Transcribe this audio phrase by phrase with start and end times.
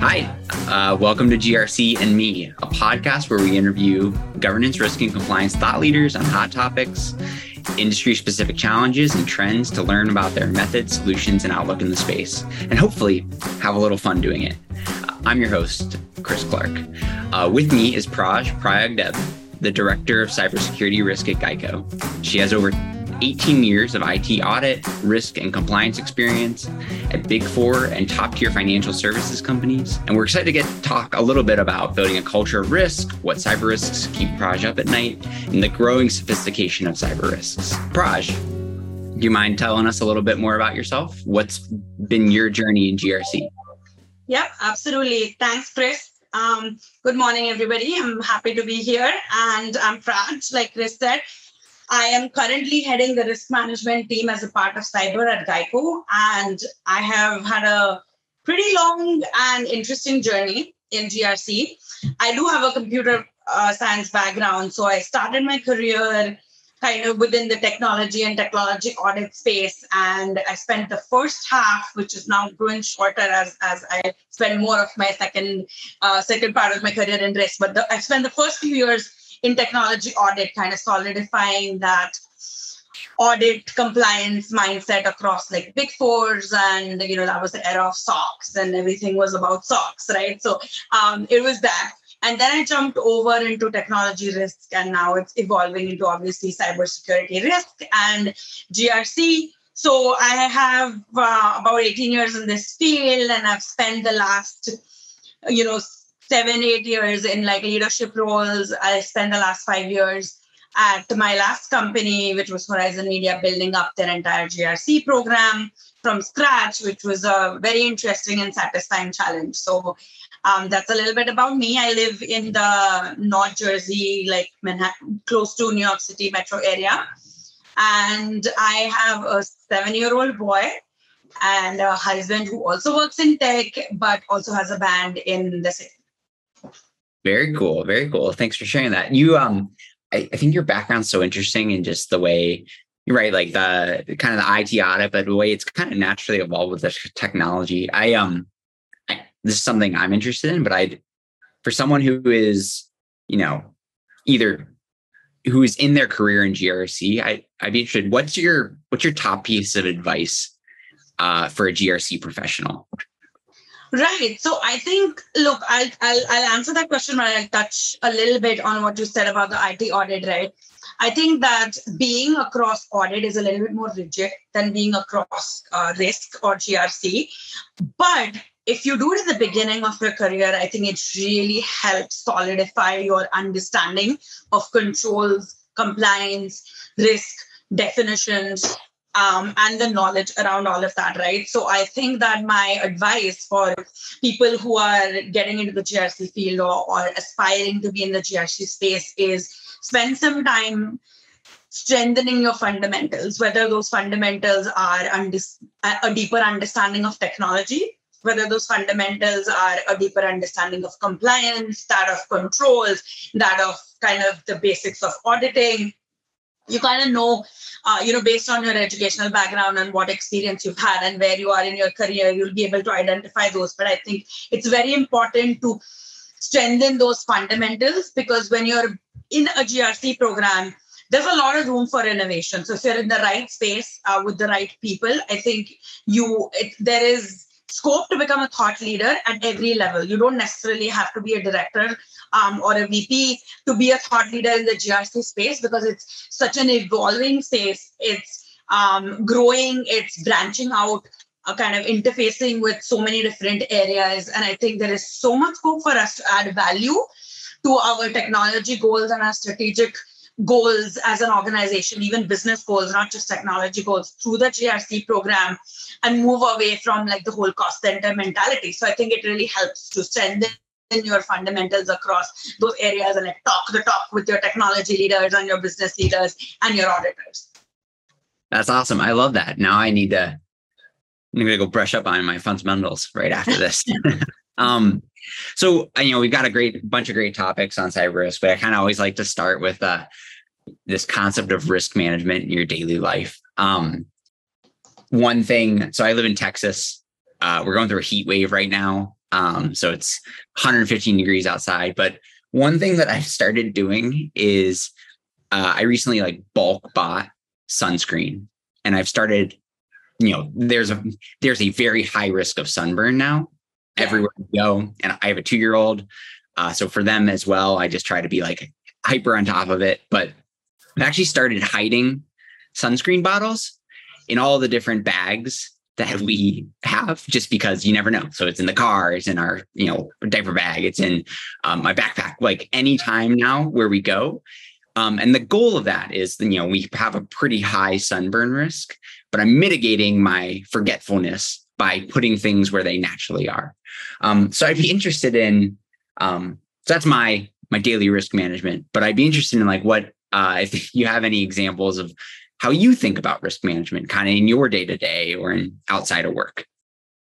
[0.00, 5.12] Hi, uh, welcome to GRC and Me, a podcast where we interview governance, risk, and
[5.12, 7.14] compliance thought leaders on hot topics,
[7.76, 11.96] industry specific challenges, and trends to learn about their methods, solutions, and outlook in the
[11.96, 13.24] space, and hopefully
[13.60, 14.56] have a little fun doing it.
[15.24, 16.80] I'm your host, Chris Clarke.
[17.32, 19.14] Uh, with me is Praj Prayag-Deb,
[19.60, 21.84] the Director of Cybersecurity Risk at Geico.
[22.24, 22.72] She has over
[23.20, 26.68] 18 years of IT audit, risk, and compliance experience
[27.10, 29.98] at Big Four and top tier financial services companies.
[30.06, 32.70] And we're excited to get to talk a little bit about building a culture of
[32.70, 37.30] risk, what cyber risks keep Praj up at night, and the growing sophistication of cyber
[37.30, 37.74] risks.
[37.92, 38.28] Praj,
[39.18, 41.20] do you mind telling us a little bit more about yourself?
[41.24, 43.48] What's been your journey in GRC?
[44.28, 45.36] Yeah, absolutely.
[45.40, 46.10] Thanks, Chris.
[46.34, 47.94] Um, good morning, everybody.
[47.96, 49.12] I'm happy to be here.
[49.34, 51.22] And I'm Praj, like Chris said.
[51.90, 56.02] I am currently heading the risk management team as a part of cyber at Geico,
[56.12, 58.02] and I have had a
[58.44, 59.22] pretty long
[59.52, 61.76] and interesting journey in GRC.
[62.20, 66.38] I do have a computer uh, science background, so I started my career
[66.80, 69.84] kind of within the technology and technology audit space.
[69.92, 74.60] And I spent the first half, which is now growing shorter as, as I spend
[74.60, 75.66] more of my second
[76.02, 77.58] uh, second part of my career in risk.
[77.58, 79.10] But the, I spent the first few years
[79.42, 82.12] in technology audit, kind of solidifying that
[83.18, 87.96] audit compliance mindset across like big fours and you know that was the era of
[87.96, 90.40] SOX and everything was about SOX right?
[90.40, 90.60] So
[90.92, 95.32] um, it was that and then i jumped over into technology risk and now it's
[95.36, 98.34] evolving into obviously cybersecurity risk and
[98.72, 104.12] grc so i have uh, about 18 years in this field and i've spent the
[104.12, 104.70] last
[105.48, 105.80] you know
[106.28, 108.72] seven, eight years in like leadership roles.
[108.82, 110.38] I spent the last five years
[110.76, 115.70] at my last company, which was Horizon Media, building up their entire GRC program
[116.02, 119.56] from scratch, which was a very interesting and satisfying challenge.
[119.56, 119.96] So
[120.44, 121.78] um, that's a little bit about me.
[121.78, 127.06] I live in the North Jersey, like Manhattan, close to New York City metro area.
[127.76, 130.68] And I have a seven year old boy
[131.42, 135.72] and a husband who also works in tech, but also has a band in the
[135.72, 135.97] city.
[137.24, 137.84] Very cool.
[137.84, 138.32] Very cool.
[138.32, 139.14] Thanks for sharing that.
[139.14, 139.70] You um
[140.12, 142.66] I, I think your background's so interesting in just the way
[143.10, 145.98] right, like the, the kind of the IT audit, but the way it's kind of
[145.98, 147.90] naturally evolved with the technology.
[147.90, 148.46] I um
[149.08, 151.00] I, this is something I'm interested in, but I
[151.64, 152.84] for someone who is,
[153.26, 153.62] you know,
[154.26, 154.68] either
[155.46, 158.12] who is in their career in GRC, I I'd be interested.
[158.12, 160.54] What's your what's your top piece of advice
[161.18, 162.88] uh, for a GRC professional?
[163.92, 164.36] Right.
[164.38, 168.40] So I think, look, I'll, I'll, I'll answer that question, but I'll touch a little
[168.40, 170.52] bit on what you said about the IT audit, right?
[171.00, 175.62] I think that being across audit is a little bit more rigid than being across
[175.72, 177.28] uh, risk or GRC.
[177.96, 181.60] But if you do it at the beginning of your career, I think it really
[181.60, 184.18] helps solidify your understanding
[184.52, 186.68] of controls, compliance,
[186.98, 187.34] risk,
[187.74, 188.76] definitions,
[189.14, 191.48] um, and the knowledge around all of that, right?
[191.48, 193.74] So I think that my advice for
[194.20, 198.20] people who are getting into the GRC field or, or aspiring to be in the
[198.20, 201.00] GRC space is spend some time
[201.70, 205.30] strengthening your fundamentals, whether those fundamentals are
[206.02, 212.08] a deeper understanding of technology, whether those fundamentals are a deeper understanding of compliance, that
[212.10, 213.02] of controls,
[213.34, 215.92] that of kind of the basics of auditing.
[216.68, 217.44] You kind of know
[217.84, 221.38] uh, you know, based on your educational background and what experience you've had and where
[221.38, 223.74] you are in your career, you'll be able to identify those.
[223.74, 225.80] But I think it's very important to
[226.38, 228.98] strengthen those fundamentals because when you're
[229.30, 230.74] in a GRC program,
[231.10, 232.64] there's a lot of room for innovation.
[232.64, 235.70] So if you're in the right space uh, with the right people, I think
[236.06, 240.04] you it, there is scope to become a thought leader at every level.
[240.04, 241.96] You don't necessarily have to be a director
[242.32, 246.26] um, or a VP to be a thought leader in the GRC space because it's
[246.30, 247.92] such an evolving space.
[247.98, 251.08] It's um, growing, it's branching out,
[251.46, 254.28] uh, kind of interfacing with so many different areas.
[254.28, 256.96] And I think there is so much scope for us to add value
[257.64, 259.96] to our technology goals and our strategic
[260.44, 265.58] goals as an organization, even business goals, not just technology goals, through the GRC program
[266.04, 268.72] and move away from like the whole cost center mentality.
[268.72, 270.50] So I think it really helps to strengthen
[270.90, 275.46] your fundamentals across those areas and like talk the talk with your technology leaders and
[275.46, 277.48] your business leaders and your auditors.
[278.50, 279.00] That's awesome.
[279.00, 279.58] I love that.
[279.58, 280.40] Now I need to
[281.34, 283.84] I'm gonna go brush up on my fundamentals right after this.
[284.58, 285.02] um,
[285.56, 288.50] so you know we've got a great bunch of great topics on cyber risk, but
[288.50, 290.06] I kind of always like to start with uh,
[290.86, 293.38] this concept of risk management in your daily life.
[293.56, 294.06] Um,
[295.10, 297.02] one thing, so I live in Texas.
[297.40, 299.16] Uh, we're going through a heat wave right now.
[299.32, 300.20] Um, so it's
[300.56, 301.94] 115 degrees outside.
[301.94, 302.18] But
[302.50, 304.90] one thing that I've started doing is
[305.50, 307.28] uh, I recently like bulk bought
[307.68, 308.46] sunscreen
[308.84, 309.54] and I've started,
[310.18, 311.02] you know, there's a
[311.40, 313.50] there's a very high risk of sunburn now
[313.96, 314.04] yeah.
[314.04, 314.94] everywhere you go.
[315.02, 316.06] And I have a two-year-old.
[316.56, 318.72] Uh, so for them as well, I just try to be like
[319.04, 320.00] hyper on top of it.
[320.10, 320.30] But
[320.96, 322.24] I've actually started hiding
[322.74, 323.78] sunscreen bottles
[324.26, 328.28] in all the different bags that we have just because you never know.
[328.32, 331.24] So it's in the car, it's in our, you know, diaper bag, it's in
[331.64, 334.42] um, my backpack, like anytime now where we go.
[334.96, 338.52] Um, and the goal of that is, you know, we have a pretty high sunburn
[338.52, 338.96] risk,
[339.30, 343.74] but I'm mitigating my forgetfulness by putting things where they naturally are.
[344.20, 345.78] Um, so I'd be interested in,
[346.20, 350.12] um, so that's my my daily risk management, but I'd be interested in like what
[350.32, 352.12] uh, if you have any examples of
[352.58, 355.78] how you think about risk management kind of in your day to day or in
[355.88, 356.66] outside of work.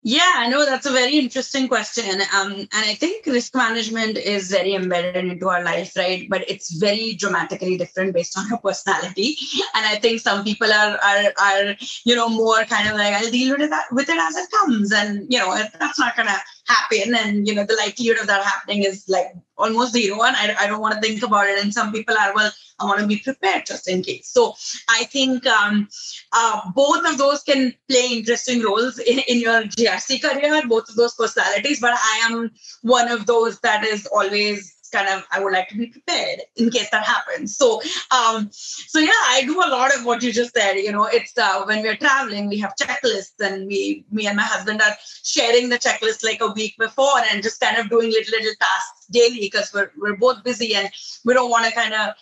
[0.03, 2.21] Yeah, I know that's a very interesting question.
[2.33, 6.29] Um, and I think risk management is very embedded into our life, right?
[6.29, 9.35] But it's very dramatically different based on your personality.
[9.75, 11.75] And I think some people are are are
[12.05, 14.93] you know more kind of like I'll deal with it with it as it comes,
[14.93, 17.15] and you know that's not gonna happen.
[17.15, 19.27] And you know the likelihood of that happening is like
[19.57, 21.63] almost zero, and I I don't want to think about it.
[21.63, 24.29] And some people are well I want to be prepared just in case.
[24.29, 24.53] So
[24.89, 25.87] I think um,
[26.31, 30.95] uh, both of those can play interesting roles in, in your GRC career, both of
[30.95, 31.79] those personalities.
[31.79, 32.51] But I am
[32.83, 36.69] one of those that is always kind of I would like to be prepared in
[36.69, 37.55] case that happens.
[37.55, 37.81] So
[38.11, 40.73] um so yeah, I do a lot of what you just said.
[40.73, 44.43] You know, it's uh, when we're traveling, we have checklists and we me and my
[44.43, 48.37] husband are sharing the checklist like a week before and just kind of doing little
[48.37, 50.89] little tasks daily because we're we're both busy and
[51.25, 52.13] we don't want to kind of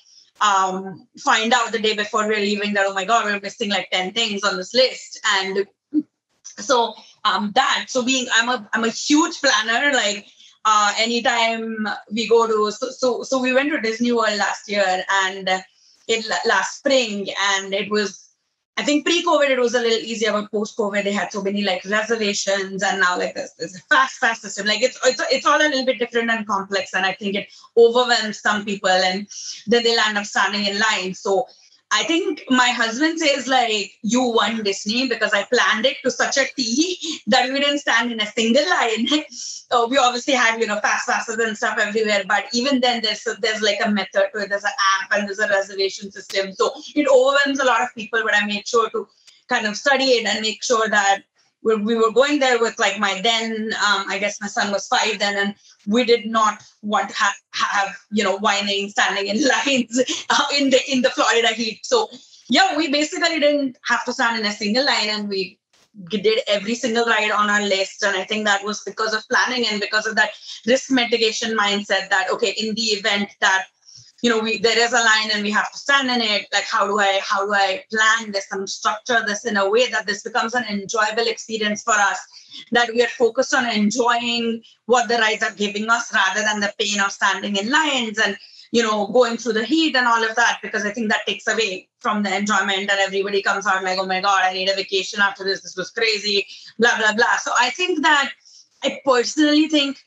[0.42, 3.90] um, find out the day before we're leaving that, oh my God, we're missing like
[3.92, 5.20] 10 things on this list.
[5.36, 5.66] And
[6.58, 10.28] so um, that, so being, I'm a, I'm a huge planner, like
[10.66, 15.04] uh, anytime we go to, so, so, so we went to Disney World last year
[15.24, 15.50] and
[16.08, 18.26] it last spring and it was
[18.78, 21.86] I think pre-COVID it was a little easier, but post-COVID they had so many like
[21.86, 24.68] reservations, and now like this this fast fast system.
[24.68, 27.48] Like it's it's it's all a little bit different and complex, and I think it
[27.78, 29.28] overwhelms some people, and
[29.68, 31.14] then they'll end up standing in line.
[31.14, 31.48] So
[31.98, 36.38] I think my husband says like you won Disney because I planned it to such
[36.38, 39.08] a T that we didn't stand in a single line.
[39.72, 43.26] uh, we obviously had you know fast passes and stuff everywhere, but even then there's
[43.40, 44.50] there's like a method to it.
[44.50, 48.22] There's an app and there's a reservation system, so it overwhelms a lot of people.
[48.24, 49.08] But I made sure to
[49.48, 51.22] kind of study it and make sure that
[51.66, 54.88] we, we were going there with like my then um, i guess my son was
[54.88, 55.56] five then and
[55.88, 60.80] we did not want to have, you know whining standing in lines uh, in the
[60.92, 61.80] in the florida heat.
[61.84, 62.10] So
[62.50, 65.60] yeah we basically didn't have to stand in a single line and we
[66.10, 68.04] did every single ride on our list.
[68.04, 70.32] And i think that was because of planning and because of that
[70.66, 73.68] risk mitigation mindset that okay in the event that
[74.26, 76.48] you know we there is a line and we have to stand in it.
[76.52, 79.88] Like how do i how do i plan this and structure this in a way
[79.92, 82.18] that this becomes an enjoyable experience for us?
[82.72, 86.74] That we are focused on enjoying what the rides are giving us rather than the
[86.80, 88.36] pain of standing in lines and
[88.72, 91.48] you know going through the heat and all of that because i think that takes
[91.48, 94.76] away from the enjoyment and everybody comes out like oh my god i need a
[94.76, 95.62] vacation after this.
[95.62, 96.48] This was crazy.
[96.80, 97.38] Blah blah blah.
[97.44, 98.32] So i think that
[98.84, 100.05] i personally think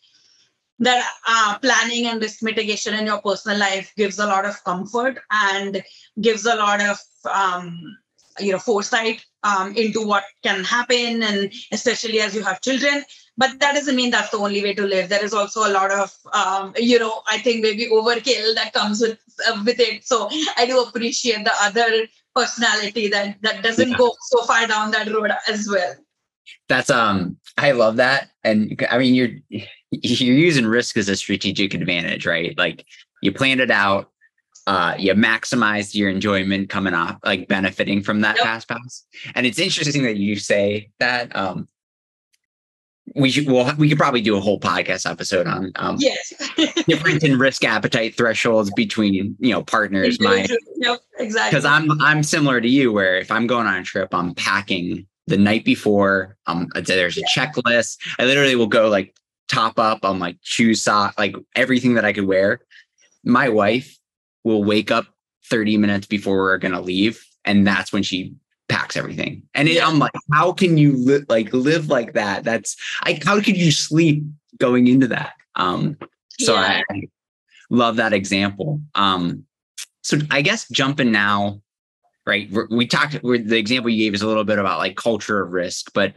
[0.79, 5.19] that uh, planning and risk mitigation in your personal life gives a lot of comfort
[5.31, 5.83] and
[6.21, 6.99] gives a lot of
[7.33, 7.97] um,
[8.39, 13.03] you know foresight um, into what can happen and especially as you have children.
[13.37, 15.09] But that doesn't mean that's the only way to live.
[15.09, 19.01] There is also a lot of um, you know i think maybe overkill that comes
[19.01, 19.19] with
[19.49, 20.07] uh, with it.
[20.07, 23.97] So i do appreciate the other personality that that doesn't yeah.
[23.97, 25.95] go so far down that road as well.
[26.69, 28.31] That's um i love that.
[28.45, 29.65] And i mean you're
[30.03, 32.57] you're using risk as a strategic advantage, right?
[32.59, 32.87] Like
[33.23, 34.11] you planned it out,
[34.67, 39.05] uh, you maximized your enjoyment coming off, like benefiting from that fast pass.
[39.35, 41.35] And it's interesting that you say that.
[41.35, 41.69] Um,
[43.15, 46.33] we should well we could probably do a whole podcast episode on um yes
[46.87, 52.23] different in risk appetite thresholds between you know partners my yep, exactly because i'm i'm
[52.23, 56.37] similar to you where if i'm going on a trip i'm packing the night before
[56.47, 59.15] um there's a checklist i literally will go like
[59.49, 62.61] top up on like shoes, sock, like everything that I could wear.
[63.25, 63.99] My wife
[64.45, 65.07] will wake up
[65.51, 68.35] 30 minutes before we're gonna leave, and that's when she
[68.69, 69.43] packs everything.
[69.55, 72.45] And it, I'm like, how can you li- like live like that?
[72.45, 74.23] That's like, how could you sleep
[74.59, 75.33] going into that?
[75.57, 75.97] Um,
[76.39, 76.83] so yeah.
[76.91, 77.03] I, I
[77.71, 78.81] love that example.
[78.95, 79.45] Um,
[80.03, 81.61] So I guess jumping now,
[82.27, 82.51] right?
[82.71, 83.21] We talked.
[83.23, 86.15] The example you gave is a little bit about like culture of risk, but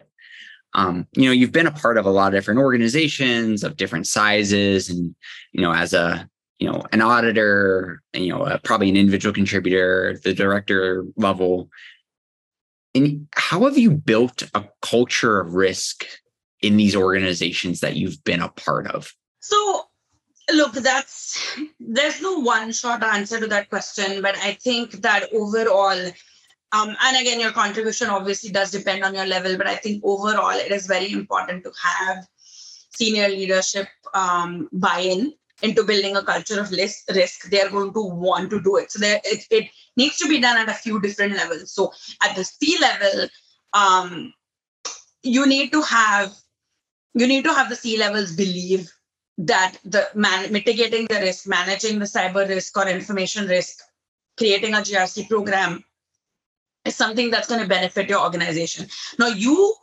[0.74, 4.08] um, you know, you've been a part of a lot of different organizations of different
[4.08, 5.16] sizes, and
[5.52, 10.20] you know, as a you know an auditor, you know, uh, probably an individual contributor,
[10.24, 11.70] the director level.
[12.94, 16.06] And how have you built a culture of risk
[16.62, 19.14] in these organizations that you've been a part of?
[19.40, 19.86] So
[20.54, 26.12] look that's there's no one short answer to that question but i think that overall
[26.72, 30.52] um, and again your contribution obviously does depend on your level but i think overall
[30.52, 32.26] it is very important to have
[32.92, 37.50] senior leadership um, buy-in into building a culture of less risk.
[37.50, 38.92] They are going to want to do it.
[38.92, 41.72] So it, it needs to be done at a few different levels.
[41.72, 43.30] So at the c level
[43.74, 44.34] um,
[45.24, 46.34] you need to have
[47.14, 48.92] you need to have the c levels believe
[49.38, 53.80] that the man, mitigating the risk, managing the cyber risk or information risk,
[54.38, 55.84] creating a GRC program
[56.86, 58.88] is something that's going to benefit your organization.
[59.20, 59.76] Now, you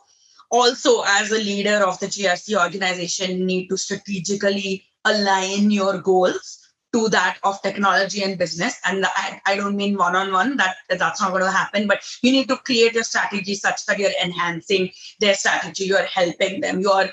[0.51, 6.59] also, as a leader of the GRC organization, need to strategically align your goals
[6.91, 8.79] to that of technology and business.
[8.83, 12.47] And I, I don't mean one-on-one, that that's not going to happen, but you need
[12.49, 17.09] to create your strategy such that you're enhancing their strategy, you're helping them, you're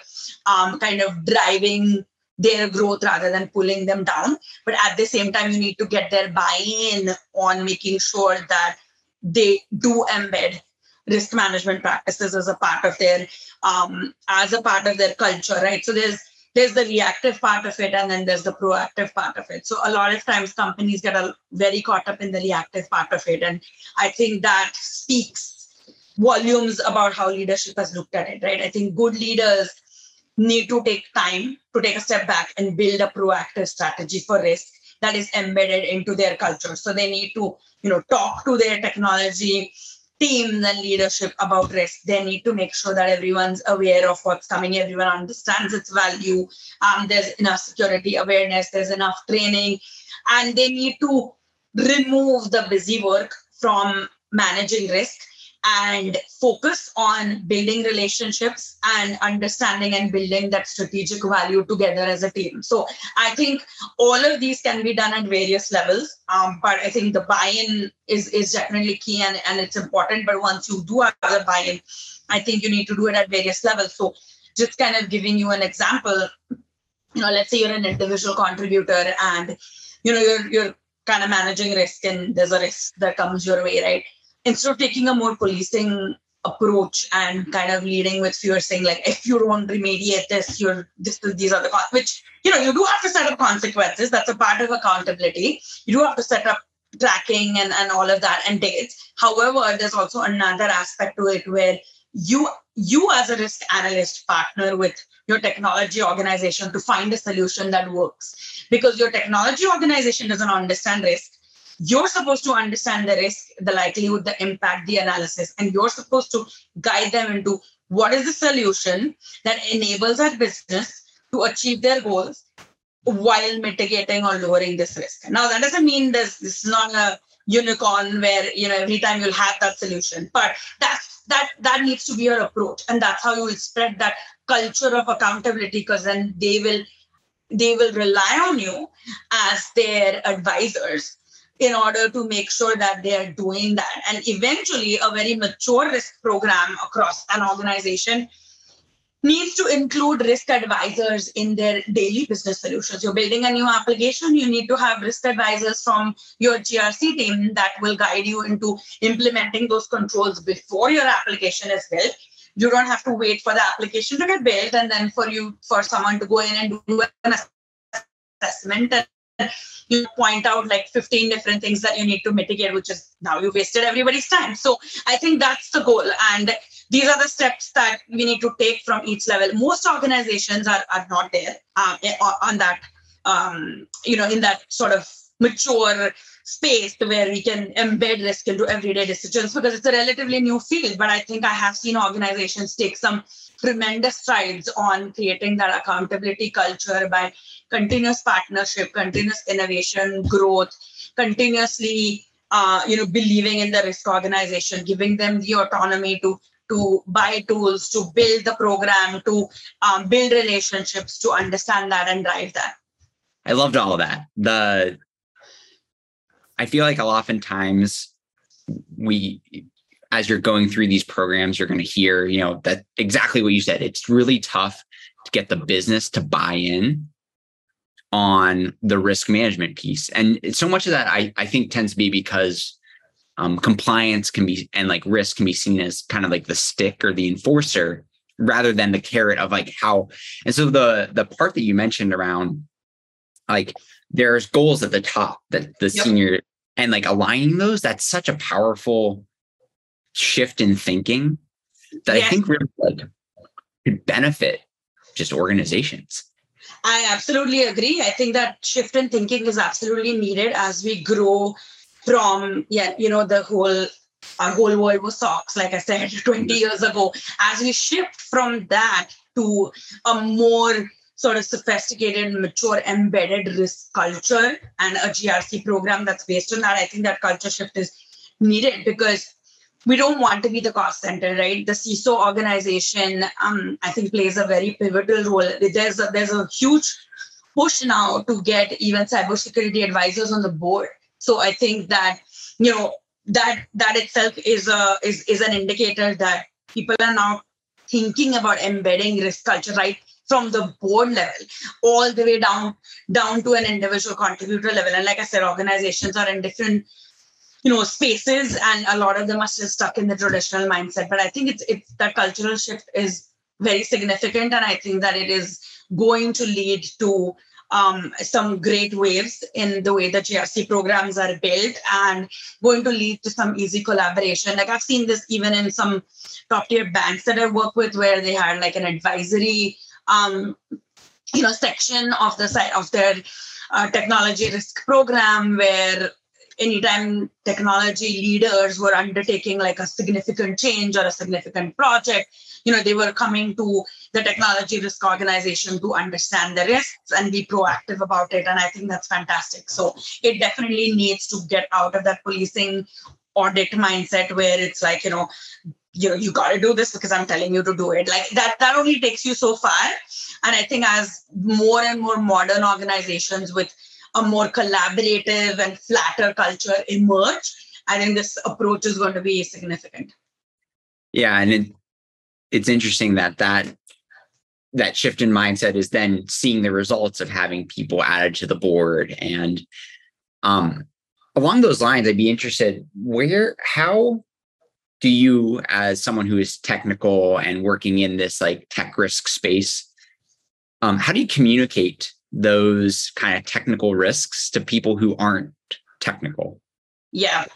[0.46, 2.04] um, kind of driving
[2.38, 4.36] their growth rather than pulling them down.
[4.64, 8.36] But at the same time, you need to get their buy in on making sure
[8.48, 8.78] that
[9.26, 10.60] they do embed
[11.08, 13.26] risk management practices as a part of their
[13.62, 15.84] um, as a part of their culture right?
[15.84, 16.20] So there's
[16.54, 19.66] there's the reactive part of it and then there's the proactive part of it.
[19.66, 23.12] So a lot of times companies get a, very caught up in the reactive part
[23.12, 23.42] of it.
[23.42, 23.60] And
[23.98, 25.52] i think that speaks
[26.16, 28.62] volumes about how leadership has looked at it right?
[28.62, 29.70] I think good leaders
[30.38, 34.40] need to take time to take a step back and build a proactive strategy for
[34.40, 34.66] risk
[35.02, 36.76] that is embedded into their culture.
[36.76, 39.72] So they need to, you know, talk to their technology
[40.18, 42.02] teams and leadership about risk.
[42.02, 46.46] They need to make sure that everyone's aware of what's coming, everyone understands its value.
[46.80, 49.78] Um, there's enough security awareness, there's enough training,
[50.30, 51.32] and they need to
[51.74, 55.20] remove the busy work from managing risk
[55.66, 62.30] and focus on building relationships and understanding and building that strategic value together as a
[62.30, 62.62] team.
[62.62, 63.64] So I think
[63.98, 67.90] all of these can be done at various levels, um, but I think the buy-in
[68.06, 70.26] is is definitely key and, and it's important.
[70.26, 71.80] But once you do have the buy-in,
[72.28, 73.94] I think you need to do it at various levels.
[73.96, 74.14] So
[74.56, 79.14] just kind of giving you an example, you know, let's say you're an individual contributor
[79.22, 79.56] and
[80.04, 80.74] you know you're you're
[81.06, 84.04] kind of managing risk and there's a risk that comes your way, right?
[84.46, 86.14] Instead of taking a more policing
[86.46, 90.88] approach and kind of leading with fear saying like if you don't remediate this you're
[90.96, 94.10] this these are the con-, which you know you do have to set up consequences.
[94.10, 95.60] That's a part of accountability.
[95.86, 96.60] You do have to set up
[97.00, 99.12] tracking and, and all of that and dates.
[99.18, 101.78] However there's also another aspect to it where
[102.12, 107.70] you you as a risk analyst partner with your technology organization to find a solution
[107.72, 108.66] that works.
[108.70, 111.32] Because your technology organization doesn't understand risk
[111.78, 116.30] you're supposed to understand the risk, the likelihood, the impact, the analysis, and you're supposed
[116.32, 116.44] to
[116.80, 119.14] guide them into what is the solution
[119.44, 121.02] that enables our business
[121.32, 122.44] to achieve their goals
[123.04, 125.30] while mitigating or lowering this risk.
[125.30, 129.20] Now, that doesn't mean this, this is not a unicorn where you know every time
[129.20, 133.22] you'll have that solution, but that's that that needs to be your approach, and that's
[133.22, 134.16] how you will spread that
[134.48, 136.82] culture of accountability because then they will
[137.50, 138.88] they will rely on you
[139.32, 141.16] as their advisors
[141.58, 144.02] in order to make sure that they are doing that.
[144.08, 148.28] And eventually, a very mature risk program across an organization
[149.22, 153.02] needs to include risk advisors in their daily business solutions.
[153.02, 157.54] You're building a new application, you need to have risk advisors from your GRC team
[157.54, 162.14] that will guide you into implementing those controls before your application is built.
[162.54, 165.58] You don't have to wait for the application to get built and then for you
[165.66, 167.34] for someone to go in and do an
[168.42, 169.06] assessment and
[169.88, 173.38] you point out like 15 different things that you need to mitigate, which is now
[173.38, 174.54] you wasted everybody's time.
[174.54, 176.04] So I think that's the goal.
[176.32, 176.50] And
[176.90, 179.56] these are the steps that we need to take from each level.
[179.58, 181.98] Most organizations are, are not there um,
[182.42, 182.80] on that,
[183.24, 185.06] um, you know, in that sort of
[185.40, 186.12] mature
[186.46, 190.96] space where we can embed risk into everyday decisions because it's a relatively new field.
[190.96, 193.24] But I think I have seen organizations take some
[193.58, 197.32] tremendous strides on creating that accountability culture by
[197.68, 200.72] continuous partnership, continuous innovation, growth,
[201.16, 206.38] continuously uh, you know believing in the risk organization, giving them the autonomy to
[206.68, 209.48] to buy tools, to build the program, to
[209.82, 212.74] um, build relationships, to understand that and drive that.
[213.44, 214.26] I loved all of that.
[214.36, 214.98] The
[216.58, 218.12] I feel like a lot oftentimes
[218.96, 219.40] we
[220.12, 223.52] as you're going through these programs, you're going to hear, you know, that exactly what
[223.52, 223.82] you said.
[223.82, 224.82] It's really tough
[225.24, 227.08] to get the business to buy in
[228.12, 230.08] on the risk management piece.
[230.10, 232.78] And so much of that I, I think tends to be because
[233.36, 236.54] um, compliance can be and like risk can be seen as kind of like the
[236.54, 238.04] stick or the enforcer
[238.38, 240.08] rather than the carrot of like how
[240.44, 242.66] and so the the part that you mentioned around
[243.48, 243.74] like
[244.16, 246.04] there's goals at the top that the yep.
[246.04, 246.40] senior
[246.76, 249.24] and like aligning those that's such a powerful
[250.12, 251.38] shift in thinking
[252.06, 252.26] that yes.
[252.26, 253.00] i think really like
[253.84, 254.60] could benefit
[255.14, 256.24] just organizations
[256.84, 261.54] i absolutely agree i think that shift in thinking is absolutely needed as we grow
[262.04, 263.86] from yeah you know the whole
[264.38, 267.12] our whole world was SOX like I said 20 years ago.
[267.38, 269.70] As we shift from that to
[270.04, 276.52] a more sort of sophisticated, mature, embedded risk culture and a GRC program that's based
[276.52, 277.92] on that, I think that culture shift is
[278.38, 279.34] needed because
[279.86, 281.64] we don't want to be the cost center, right?
[281.64, 285.50] The CISO organization, um, I think, plays a very pivotal role.
[285.60, 286.94] There's a, there's a huge
[287.56, 290.88] push now to get even cybersecurity advisors on the board.
[291.18, 292.20] So I think that
[292.58, 292.94] you know
[293.26, 297.42] that that itself is a is, is an indicator that people are now
[297.88, 301.46] thinking about embedding risk culture right from the board level
[301.82, 302.74] all the way down
[303.10, 306.84] down to an individual contributor level and like i said organizations are in different
[307.62, 311.08] you know spaces and a lot of them are still stuck in the traditional mindset
[311.08, 313.28] but i think it's it's that cultural shift is
[313.60, 315.60] very significant and i think that it is
[315.94, 317.34] going to lead to
[317.70, 322.28] um, some great waves in the way the GRC programs are built and
[322.62, 324.56] going to lead to some easy collaboration.
[324.56, 326.02] Like I've seen this even in some
[326.48, 329.76] top tier banks that I work with where they had like an advisory
[330.08, 330.56] um,
[331.34, 333.14] you know section of the side of their
[333.70, 336.10] uh, technology risk program where
[336.58, 342.28] anytime technology leaders were undertaking like a significant change or a significant project
[342.66, 347.30] you know they were coming to the technology risk organization to understand the risks and
[347.30, 348.46] be proactive about it.
[348.46, 349.70] And i think that's fantastic.
[349.70, 352.86] So it definitely needs to get out of that policing
[353.34, 355.28] audit mindset where it's like you know
[355.96, 358.08] you know you got to do this because i'm telling you to do it.
[358.08, 359.86] Like that that only takes you so far.
[360.44, 363.74] And i think as more and more modern organizations with
[364.14, 367.54] a more collaborative and flatter culture emerge
[367.88, 370.12] i think this approach is going to be significant.
[371.12, 371.72] Yeah and it,
[372.50, 373.74] it's interesting that that
[374.74, 378.54] that shift in mindset is then seeing the results of having people added to the
[378.54, 379.14] board.
[379.18, 379.66] And
[380.42, 380.84] um
[381.36, 384.24] along those lines i'd be interested where how
[385.00, 389.90] do you as someone who is technical and working in this like tech risk space
[390.82, 395.54] um, how do you communicate those kind of technical risks to people who aren't
[396.00, 396.60] technical?
[397.12, 397.46] Yeah.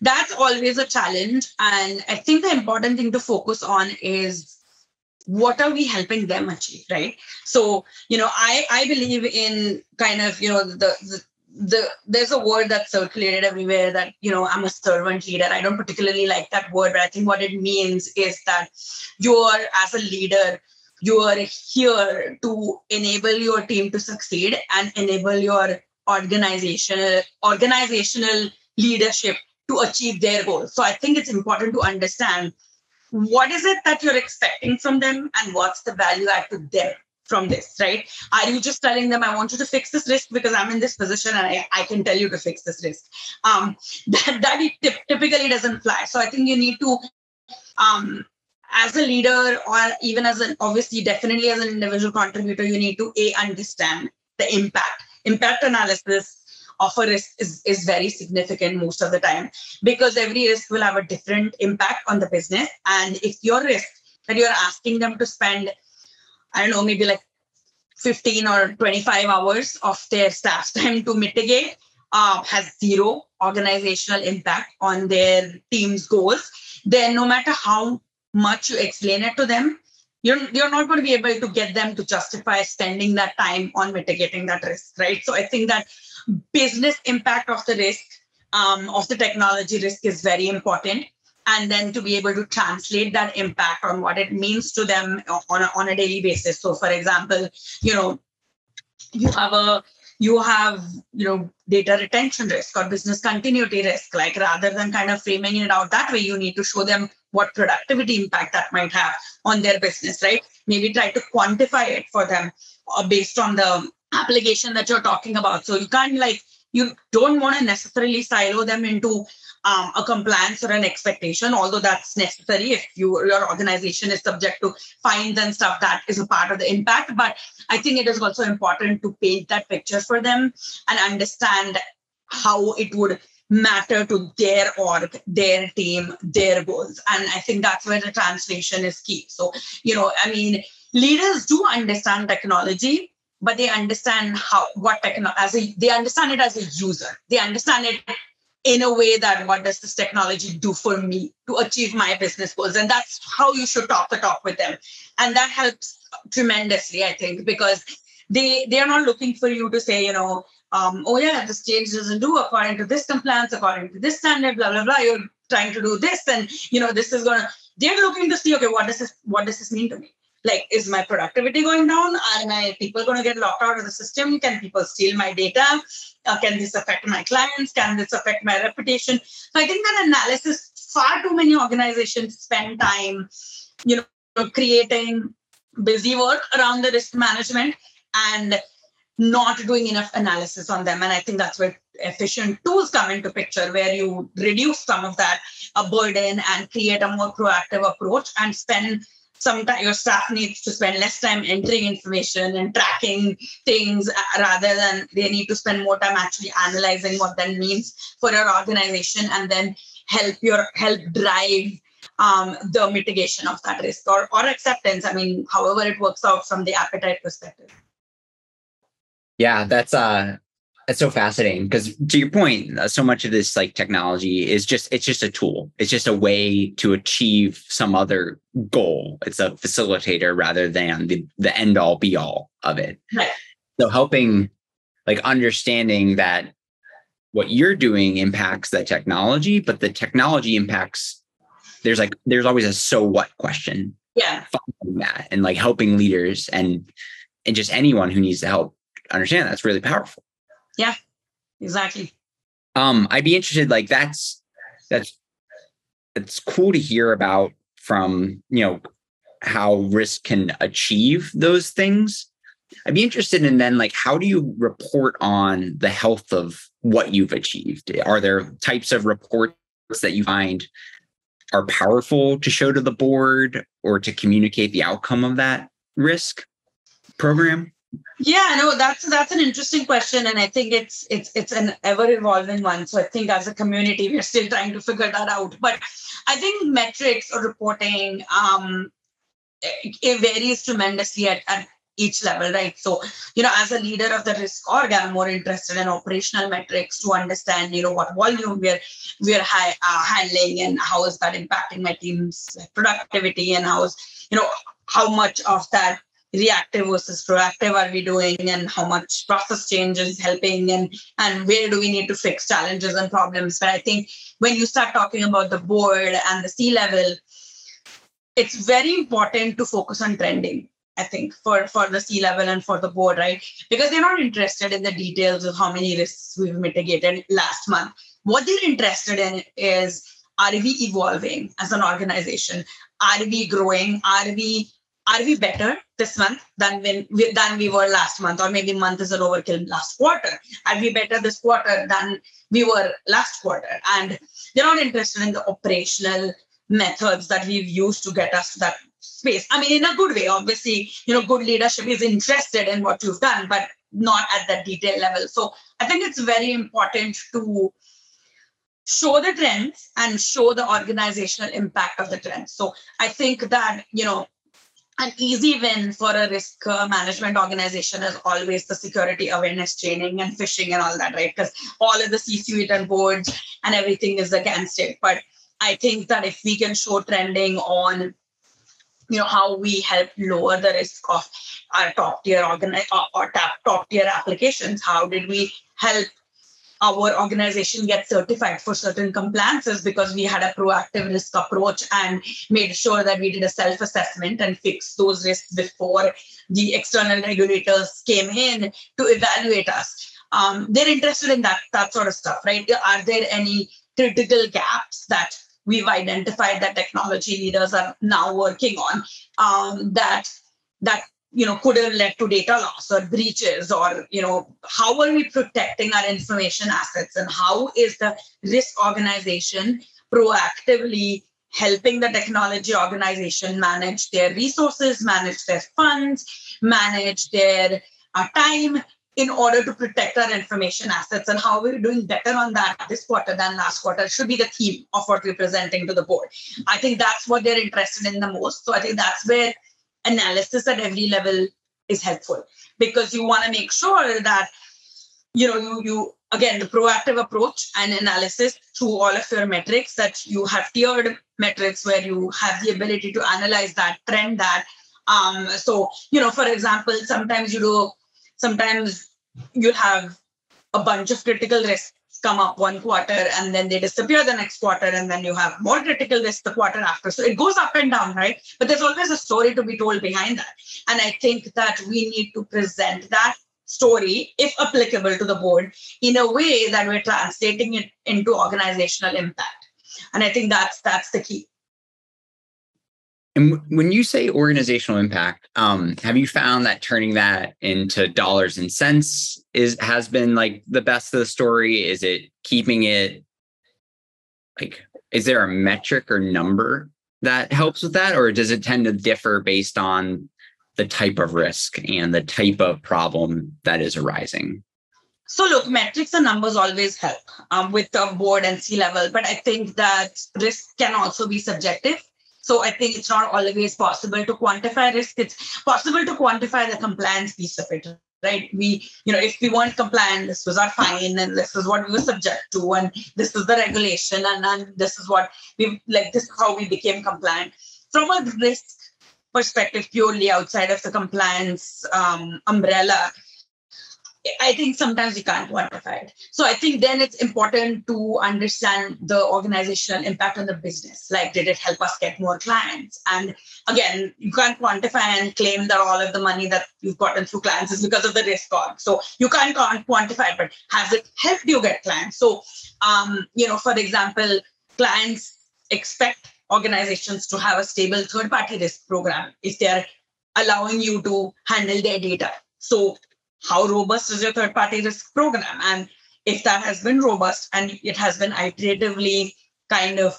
[0.00, 4.56] That's always a challenge and i think the important thing to focus on is
[5.26, 7.14] what are we helping them achieve right?
[7.44, 11.22] So you know i i believe in kind of you know the, the
[11.54, 15.48] the there's a word that's circulated everywhere that you know i'm a servant leader.
[15.50, 18.68] I don't particularly like that word but i think what it means is that
[19.18, 20.60] you're as a leader
[21.02, 29.36] you are here to enable your team to succeed and enable your organizational organizational leadership
[29.68, 30.74] to achieve their goals.
[30.74, 32.52] So i think it's important to understand
[33.10, 36.94] what is it that you're expecting from them and what's the value add to them
[37.24, 38.08] from this, right?
[38.32, 40.80] Are you just telling them, I want you to fix this risk because I'm in
[40.80, 43.04] this position and I, I can tell you to fix this risk?
[43.44, 43.76] Um,
[44.08, 46.04] that that typically doesn't fly.
[46.04, 46.98] So I think you need to,
[47.78, 48.24] um,
[48.72, 52.96] as a leader or even as an, obviously, definitely as an individual contributor, you need
[52.96, 55.02] to A, understand the impact.
[55.24, 56.42] Impact analysis
[56.80, 59.50] of a risk is, is very significant most of the time
[59.82, 62.68] because every risk will have a different impact on the business.
[62.86, 63.88] And if your risk
[64.26, 65.70] that you're asking them to spend,
[66.54, 67.22] I don't know, maybe like
[67.96, 71.76] 15 or 25 hours of their staff time to mitigate
[72.12, 76.50] uh, has zero organizational impact on their team's goals,
[76.84, 78.00] then no matter how
[78.34, 79.78] much you explain it to them,
[80.22, 83.72] you're, you're not going to be able to get them to justify spending that time
[83.74, 85.20] on mitigating that risk, right?
[85.24, 85.88] So I think that
[86.52, 88.04] business impact of the risk
[88.52, 91.06] um, of the technology risk is very important
[91.46, 95.22] and then to be able to translate that impact on what it means to them
[95.48, 97.48] on a, on a daily basis so for example
[97.82, 98.18] you know
[99.12, 99.82] you have a
[100.18, 105.10] you have you know data retention risk or business continuity risk like rather than kind
[105.10, 108.72] of framing it out that way you need to show them what productivity impact that
[108.72, 112.52] might have on their business right maybe try to quantify it for them
[112.96, 115.64] uh, based on the application that you're talking about.
[115.64, 119.24] So you can't like you don't want to necessarily silo them into
[119.64, 124.58] um, a compliance or an expectation, although that's necessary if you, your organization is subject
[124.62, 127.16] to fines and stuff, that is a part of the impact.
[127.16, 127.36] But
[127.70, 130.52] I think it is also important to paint that picture for them
[130.88, 131.78] and understand
[132.26, 133.20] how it would
[133.50, 137.00] matter to their org, their team, their goals.
[137.10, 139.26] And I think that's where the translation is key.
[139.28, 139.52] So,
[139.84, 140.62] you know, I mean,
[140.94, 146.40] leaders do understand technology, but they understand how what technology as a they understand it
[146.40, 147.18] as a user.
[147.28, 148.00] They understand it
[148.64, 152.54] in a way that what does this technology do for me to achieve my business
[152.54, 152.76] goals?
[152.76, 154.78] And that's how you should talk the talk with them.
[155.18, 155.98] And that helps
[156.30, 157.84] tremendously i think because
[158.30, 161.64] they they are not looking for you to say you know um, oh yeah this
[161.64, 164.98] change doesn't do according to this compliance according to this standard blah blah blah.
[164.98, 168.54] You're trying to do this and you know this is gonna they're looking to see
[168.56, 170.14] okay what does this what does this mean to me
[170.44, 172.16] like is my productivity going down?
[172.16, 174.40] Are my people going to get locked out of the system?
[174.40, 175.64] Can people steal my data?
[176.26, 177.72] Uh, can this affect my clients?
[177.72, 179.20] Can this affect my reputation?
[179.24, 183.28] So i think that analysis far too many organizations spend time
[183.84, 185.32] you know creating
[185.82, 187.74] busy work around the risk management
[188.14, 188.60] and
[189.18, 191.02] not doing enough analysis on them.
[191.02, 195.16] And i think that's where efficient tools come into picture where you reduce some of
[195.18, 195.40] that
[195.76, 199.04] uh, burden and create a more proactive approach and spend
[199.42, 204.72] sometimes your staff needs to spend less time entering information and tracking things uh, rather
[204.76, 209.28] than they need to spend more time actually analyzing what that means for your organization
[209.32, 209.74] and then
[210.06, 211.72] help your help drive
[212.20, 215.04] um, the mitigation of that risk or, or acceptance.
[215.04, 217.70] I mean, however it works out from the appetite perspective.
[219.38, 220.36] Yeah, that's uh
[220.86, 224.66] that's so fascinating because to your point uh, so much of this like technology is
[224.66, 225.70] just it's just a tool.
[225.78, 228.40] It's just a way to achieve some other
[228.70, 229.18] goal.
[229.26, 233.00] It's a facilitator rather than the, the end all be all of it.
[233.14, 233.30] Right.
[233.80, 234.50] so helping
[235.06, 236.52] like understanding that
[237.32, 241.22] what you're doing impacts that technology but the technology impacts
[241.82, 243.96] there's like there's always a so what question.
[244.14, 244.44] Yeah.
[244.96, 246.90] That and like helping leaders and
[247.46, 248.76] and just anyone who needs to help
[249.10, 250.22] understand that's really powerful
[250.78, 250.94] yeah,
[251.60, 252.12] exactly.
[252.74, 254.42] Um, I'd be interested, like that's
[254.90, 255.18] that's
[256.14, 258.80] it's cool to hear about from you know
[259.42, 262.26] how risk can achieve those things.
[262.86, 267.12] I'd be interested in then like how do you report on the health of what
[267.12, 267.94] you've achieved?
[268.06, 269.54] Are there types of reports
[270.00, 270.66] that you find
[271.52, 276.46] are powerful to show to the board or to communicate the outcome of that risk
[277.18, 277.72] program?
[278.18, 282.10] Yeah no that's that's an interesting question and i think it's it's it's an ever
[282.10, 282.86] evolving one.
[282.86, 285.56] So i think as a community we're still trying to figure that out.
[285.60, 285.80] But
[286.26, 288.90] i think metrics or reporting um
[289.62, 292.76] it varies tremendously at, at each level right?
[292.78, 293.02] So
[293.34, 297.00] you know as a leader of the risk org i'm more interested in operational metrics
[297.00, 298.80] to understand you know what volume we're
[299.20, 303.96] we're high, uh, handling and how is that impacting my team's productivity and how is
[304.30, 304.48] you know
[304.86, 306.00] how much of that
[306.32, 311.46] reactive versus proactive are we doing and how much process change is helping and and
[311.46, 313.58] where do we need to fix challenges and problems?
[313.58, 317.14] But i think when you start talking about the board and the c level
[318.36, 322.64] it's very important to focus on trending i think for for the c level and
[322.64, 323.44] for the board right?
[323.68, 327.92] Because they're not interested in the details of how many risks we've mitigated last month.
[328.24, 330.02] What they're interested in is
[330.38, 332.64] are we evolving as an organization?
[333.02, 334.00] Are we growing?
[334.04, 334.70] Are we
[335.06, 338.40] are we better this month than when we, than we were last month?
[338.40, 340.38] Or maybe month is an overkill last quarter.
[340.66, 343.80] Are we better this quarter than we were last quarter?
[343.96, 344.18] And
[344.54, 346.32] they're not interested in the operational
[346.68, 349.46] methods that we've used to get us to that space.
[349.50, 353.02] I mean in a good way obviously you know good leadership is interested in what
[353.02, 355.28] you've done but not at that detail level.
[355.28, 357.72] So i think it's very important to
[358.86, 362.52] show the trends and show the organizational impact of the trends.
[362.52, 364.26] So i think that you know
[365.02, 370.20] an easy win for a risk uh, management organization is always the security awareness training
[370.20, 371.34] and phishing and all that, right?
[371.34, 373.28] Because all of the C-suite and boards
[373.64, 374.98] and everything is against it.
[375.02, 375.18] But
[375.60, 378.14] I think that if we can show trending on,
[379.10, 381.28] you know, how we help lower the risk of
[381.74, 386.06] our top tier organ or, or top, top tier applications, how did we help
[386.82, 392.22] our organization gets certified for certain compliances because we had a proactive risk approach and
[392.50, 396.12] made sure that we did a self assessment and fixed those risks before
[396.50, 400.12] the external regulators came in to evaluate us.
[400.32, 402.68] Um, they're interested in that that sort of stuff, right?
[402.86, 405.30] Are there any critical gaps that
[405.64, 409.04] we've identified that technology leaders are now working on
[409.38, 410.24] um, that
[410.80, 415.00] that you know could have led to data loss or breaches or you know how
[415.00, 419.80] are we protecting our information assets and how is the risk organization
[420.14, 427.82] proactively helping the technology organization manage their resources manage their funds manage their
[428.14, 428.82] uh, time
[429.16, 433.04] in order to protect our information assets and how we're doing better on that this
[433.04, 436.28] quarter than last quarter should be the theme of what we're presenting to the board.
[436.66, 438.64] I think that's what they're interested in the most.
[438.64, 439.52] So I think that's where
[440.04, 441.46] analysis at every level
[441.88, 442.44] is helpful.
[442.78, 444.48] Because you want to make sure that
[445.34, 449.94] you know you you again the proactive approach and analysis through all of your metrics
[449.94, 454.64] that you have tiered metrics where you have the ability to analyze that trend that.
[455.06, 457.90] Um so you know for example sometimes you do
[458.36, 459.08] sometimes
[459.54, 460.18] you'll have
[460.74, 464.58] a bunch of critical risks come up one quarter and then they disappear the next
[464.58, 467.10] quarter and then you have more critical risks the quarter after.
[467.10, 468.40] So it goes up and down right?
[468.58, 470.54] But there's always a story to be told behind that.
[470.88, 473.34] And i think that we need to present that
[473.66, 479.16] story if applicable to the board in a way that we're translating it into organizational
[479.16, 479.66] impact.
[480.14, 481.46] And i think that's that's the key
[483.34, 488.58] and when you say organizational impact, um, have you found that turning that into dollars
[488.58, 491.88] and cents is has been like the best of the story?
[491.88, 493.24] Is it keeping it
[494.60, 496.90] like is there a metric or number
[497.22, 500.28] that helps with that, or does it tend to differ based on
[500.76, 504.62] the type of risk and the type of problem that is arising?
[505.26, 509.26] So look, metrics and numbers always help um, with the board and C level, but
[509.26, 512.02] I think that risk can also be subjective.
[512.42, 515.18] So I think it's not always possible to quantify risk.
[515.18, 517.86] It's possible to quantify the compliance piece of it,
[518.22, 518.50] right?
[518.52, 521.86] We, you know, if we weren't compliant, this was our fine, and this is what
[521.86, 525.80] we were subject to, and this is the regulation, and, and this is what we
[525.86, 526.12] like.
[526.12, 527.52] This is how we became compliant.
[527.92, 528.64] From a risk
[529.32, 533.12] perspective, purely outside of the compliance um, umbrella,
[534.40, 536.12] I think sometimes we can't quantify it.
[536.30, 541.10] So I think then it's important to understand the organizational impact on the business.
[541.10, 543.00] Like, did it help us get more clients?
[543.10, 543.34] And
[543.68, 547.40] again, you can't quantify and claim that all of the money that you've gotten through
[547.40, 548.78] clients is because of the risk on.
[548.78, 552.18] So you can't, can't quantify but has it helped you get clients?
[552.18, 552.42] So,
[552.80, 554.38] um, you know, for example,
[554.78, 555.36] clients
[555.70, 559.86] expect organizations to have a stable third party risk program if they're
[560.36, 562.30] allowing you to handle their data.
[562.58, 562.96] So
[563.48, 565.58] how robust is your third party risk program?
[565.62, 565.88] And
[566.26, 569.32] if that has been robust and it has been iteratively
[569.68, 570.18] kind of